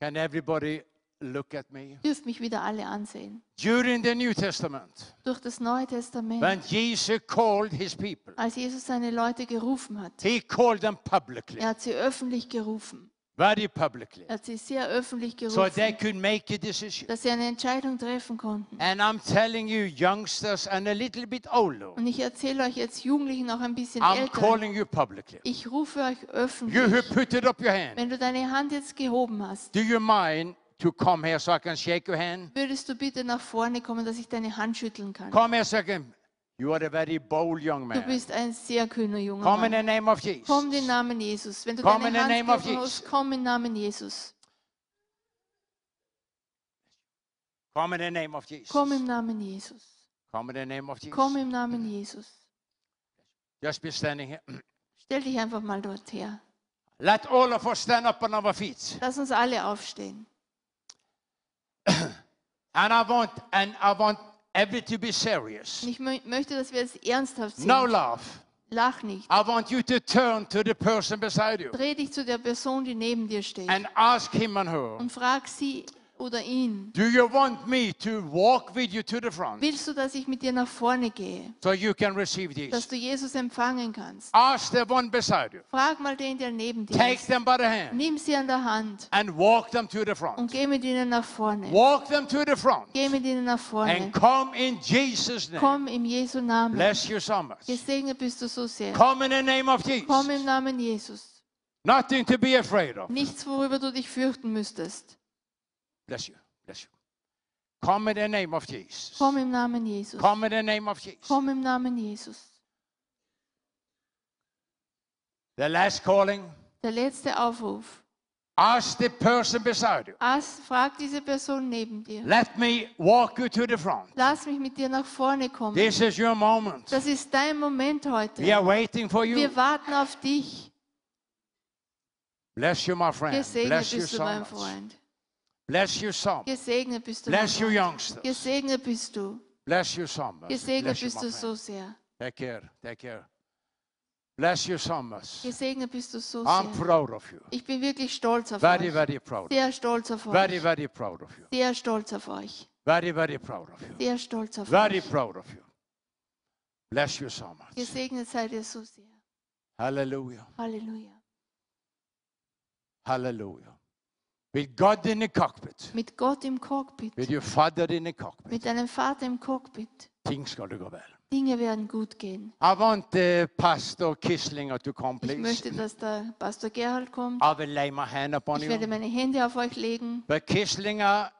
[0.00, 0.82] Can everybody
[1.22, 1.98] look at me?
[2.04, 3.42] Dürft mich wieder alle ansehen.
[3.62, 8.84] During the New Testament, Durch das Neue Testament, when Jesus called his people, als Jesus
[8.86, 13.08] seine Leute gerufen hat, he called them publicly, er hat sie öffentlich gerufen.
[13.34, 17.06] very publicly, Er hat sie sehr öffentlich so they gerufen, could make a decision.
[17.08, 18.78] dass sie eine Entscheidung treffen konnten.
[18.80, 23.04] And I'm telling you, youngsters and a little bit older, Und ich erzähle euch jetzt
[23.04, 24.32] Jugendlichen auch ein bisschen I'm älter.
[24.40, 25.40] calling you publicly.
[25.44, 27.08] Ich rufe euch You who öffentlich.
[27.08, 30.54] put it up your hand, Wenn du deine Hand jetzt gehoben hast, do you mind
[30.82, 32.50] to come here so I can shake your hand?
[32.54, 35.30] würdest du bitte nach vorne kommen, dass ich deine Hand schütteln kann.
[35.30, 36.12] Come here so I can.
[36.58, 38.06] You are a very bold young Du man.
[38.06, 39.80] bist ein sehr kühner junger Come in Mann.
[39.80, 40.46] the name of Jesus.
[40.46, 41.66] Komm im Namen Jesus.
[41.66, 43.04] Wenn du Come in deine the Hand name of hast, Jesus.
[43.10, 44.34] komm im Namen Jesus.
[47.74, 48.68] Come in the name of Jesus.
[48.68, 49.82] Komm im Namen Jesus.
[50.32, 51.14] Come in the name of Jesus.
[51.16, 52.26] Komm im Namen Jesus.
[53.62, 54.40] Just be standing here.
[55.04, 56.40] Stell dich einfach mal dort her.
[56.98, 58.98] Let all of us stand up on our feet.
[59.00, 60.26] Lass uns alle aufstehen.
[62.74, 64.18] And I want and I want
[64.54, 65.82] every to be serious.
[65.82, 67.66] Ich mö möchte, dass wir es ernsthaft sehen.
[67.66, 68.40] No laugh.
[68.70, 69.26] Lach nicht.
[69.30, 72.84] I want you to turn to the person beside you Dreh dich zu der Person,
[72.84, 75.84] die neben dir steht and ask him and her, und frag sie
[76.22, 76.90] oder ihn?
[76.94, 80.26] Do you want me to walk with you to the front Willst du, dass ich
[80.28, 82.88] mit dir nach vorne gehe, so you can receive dass these?
[82.88, 84.34] du Jesus empfangen kannst?
[84.34, 85.60] Ask the one beside you.
[85.70, 87.26] Frag mal den, der neben dir Take ist.
[87.26, 90.16] them by the hand Nimm sie an der Hand and walk them to the und
[90.16, 90.50] front.
[90.52, 91.70] geh mit ihnen nach vorne.
[91.72, 93.92] Walk them to the front Geh mit ihnen nach vorne.
[93.96, 95.60] and come in Jesus' name.
[95.60, 96.74] Komm im Jesu Namen.
[96.76, 97.66] Bless you so much.
[97.66, 98.92] Gesegnet bist du so sehr.
[98.92, 99.90] Come in the name of Komm
[100.28, 100.40] Jesus.
[100.40, 101.28] im Namen Jesus.
[101.84, 103.10] Nothing to be afraid of.
[103.10, 105.18] Nichts, worüber du dich fürchten müsstest.
[106.06, 106.34] Bless you.
[106.66, 106.88] Bless you.
[107.84, 109.16] Come in the name of Jesus.
[109.18, 110.20] Komm im Namen Jesus.
[110.20, 111.26] Come in the name of Jesus.
[111.26, 112.38] Komm im Namen Jesus.
[115.56, 116.42] The last calling.
[116.82, 118.02] Der letzte Aufruf.
[118.56, 120.14] Ask the person beside you.
[120.20, 122.22] As, frag diese Person neben dir.
[122.22, 124.10] Let me walk you to the front.
[124.14, 125.74] Lass mich mit dir nach vorne kommen.
[125.74, 126.90] This is your moment.
[126.92, 128.54] Das ist dein Moment We heute.
[128.54, 129.36] are waiting for you.
[129.36, 130.70] Wir warten auf dich.
[132.54, 133.34] Bless you, my friend.
[133.34, 134.48] Gesegnet Bless you bist du, so mein much.
[134.48, 134.94] Freund.
[135.68, 136.46] Bless you so much.
[136.46, 137.76] Gesegnet bist du, Bless you, Freund.
[137.76, 138.22] youngsters.
[138.22, 139.40] Gesegnet bist du.
[139.64, 140.48] Bless you so much.
[140.48, 141.94] Gesegnet bist du so sehr.
[142.18, 142.70] Take care.
[142.82, 143.24] Take care.
[144.36, 145.42] Bless you so much.
[145.42, 146.84] Gesegnet bist du so I'm sehr.
[146.84, 147.38] proud of you.
[147.50, 148.92] Ich bin wirklich stolz auf Very, euch.
[148.92, 149.50] very proud.
[149.52, 150.62] Sehr stolz auf Very, euch.
[150.62, 151.44] very proud of you.
[151.52, 152.68] Sehr stolz auf euch.
[152.84, 153.96] Very, very proud of you.
[153.98, 155.10] Sehr stolz auf Very euch.
[155.10, 155.62] proud of you.
[156.90, 157.74] Bless you so much.
[157.76, 159.04] Gesegnet seid ihr so sehr.
[159.78, 160.46] Hallelujah.
[160.58, 161.12] Halleluja.
[163.06, 163.71] Hallelujah.
[164.54, 167.16] With God in the cockpit, Mit Gott im Cockpit.
[167.16, 169.88] with your Father in the cockpit, Mit deinem Vater im Cockpit.
[170.24, 171.00] things to go well.
[171.32, 172.52] Dinge werden gut gehen.
[172.62, 175.40] I want uh, Pastor Kisslinger to come, Ich please.
[175.40, 177.42] möchte, dass der Pastor Gerald kommt.
[177.42, 178.90] I will lay my hand upon Ich werde you.
[178.90, 180.22] meine Hände auf euch legen.
[180.26, 181.32] But Kisslinger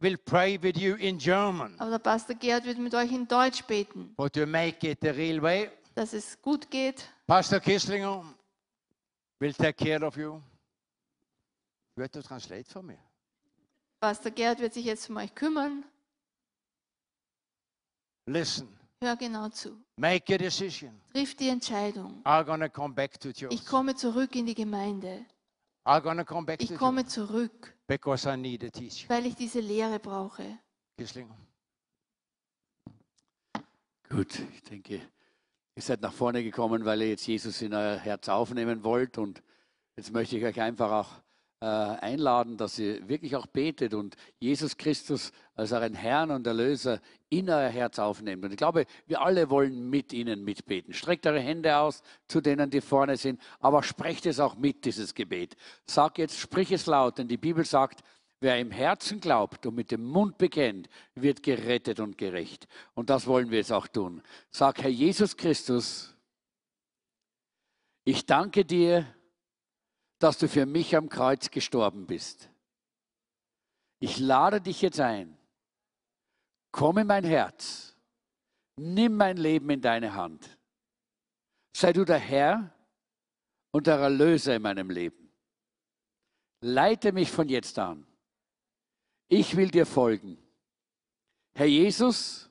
[0.00, 1.74] will pray with you in German.
[1.78, 5.08] Aber der Pastor Gerald wird mit euch in Deutsch beten, But to make it the
[5.08, 7.08] real way, dass es gut geht.
[7.26, 8.22] Pastor Kisslinger
[9.40, 10.42] will take care of you.
[12.02, 12.96] Have to translate for me.
[14.00, 15.84] Pastor Gerald wird sich jetzt um euch kümmern.
[18.26, 18.68] Listen,
[19.02, 19.76] Hör genau zu.
[19.96, 21.00] make a decision.
[21.12, 22.22] Triff die Entscheidung.
[22.24, 23.52] I'm going to come back to church.
[23.52, 25.24] Ich komme zurück in die Gemeinde.
[25.84, 29.08] I'm going to come back Ich to komme church zurück, because I need a teacher.
[29.08, 30.58] weil ich diese Lehre brauche.
[30.96, 31.36] Kisslinger.
[34.10, 35.00] Gut, ich denke,
[35.74, 39.18] ihr seid nach vorne gekommen, weil ihr jetzt Jesus in euer Herz aufnehmen wollt.
[39.18, 39.42] Und
[39.96, 41.10] jetzt möchte ich euch einfach auch
[41.66, 47.00] einladen, dass ihr wirklich auch betet und Jesus Christus als euren Herrn und Erlöser
[47.30, 48.44] in euer Herz aufnehmt.
[48.44, 50.94] Und ich glaube, wir alle wollen mit ihnen mitbeten.
[50.94, 55.14] Streckt eure Hände aus zu denen, die vorne sind, aber sprecht es auch mit, dieses
[55.14, 55.56] Gebet.
[55.84, 58.04] Sag jetzt, sprich es laut, denn die Bibel sagt,
[58.40, 62.68] Wer im Herzen glaubt und mit dem Mund bekennt, wird gerettet und gerecht.
[62.94, 64.22] Und das wollen wir jetzt auch tun.
[64.52, 66.14] Sag, Herr Jesus Christus,
[68.04, 69.06] ich danke dir,
[70.18, 72.50] dass du für mich am Kreuz gestorben bist.
[74.00, 75.36] Ich lade dich jetzt ein.
[76.72, 77.96] Komm in mein Herz.
[78.76, 80.58] Nimm mein Leben in deine Hand.
[81.76, 82.72] Sei du der Herr
[83.72, 85.32] und der Erlöser in meinem Leben.
[86.60, 88.06] Leite mich von jetzt an.
[89.28, 90.38] Ich will dir folgen.
[91.54, 92.50] Herr Jesus,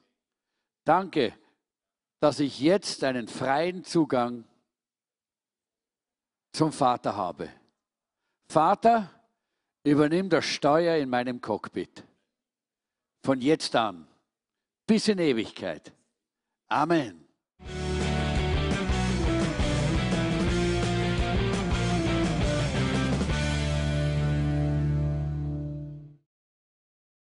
[0.85, 1.33] danke,
[2.19, 4.45] dass ich jetzt einen freien Zugang
[6.57, 7.49] zum Vater habe.
[8.49, 9.11] Vater,
[9.83, 12.03] übernimm das Steuer in meinem Cockpit.
[13.23, 14.07] Von jetzt an
[14.87, 15.93] bis in Ewigkeit.
[16.67, 17.27] Amen.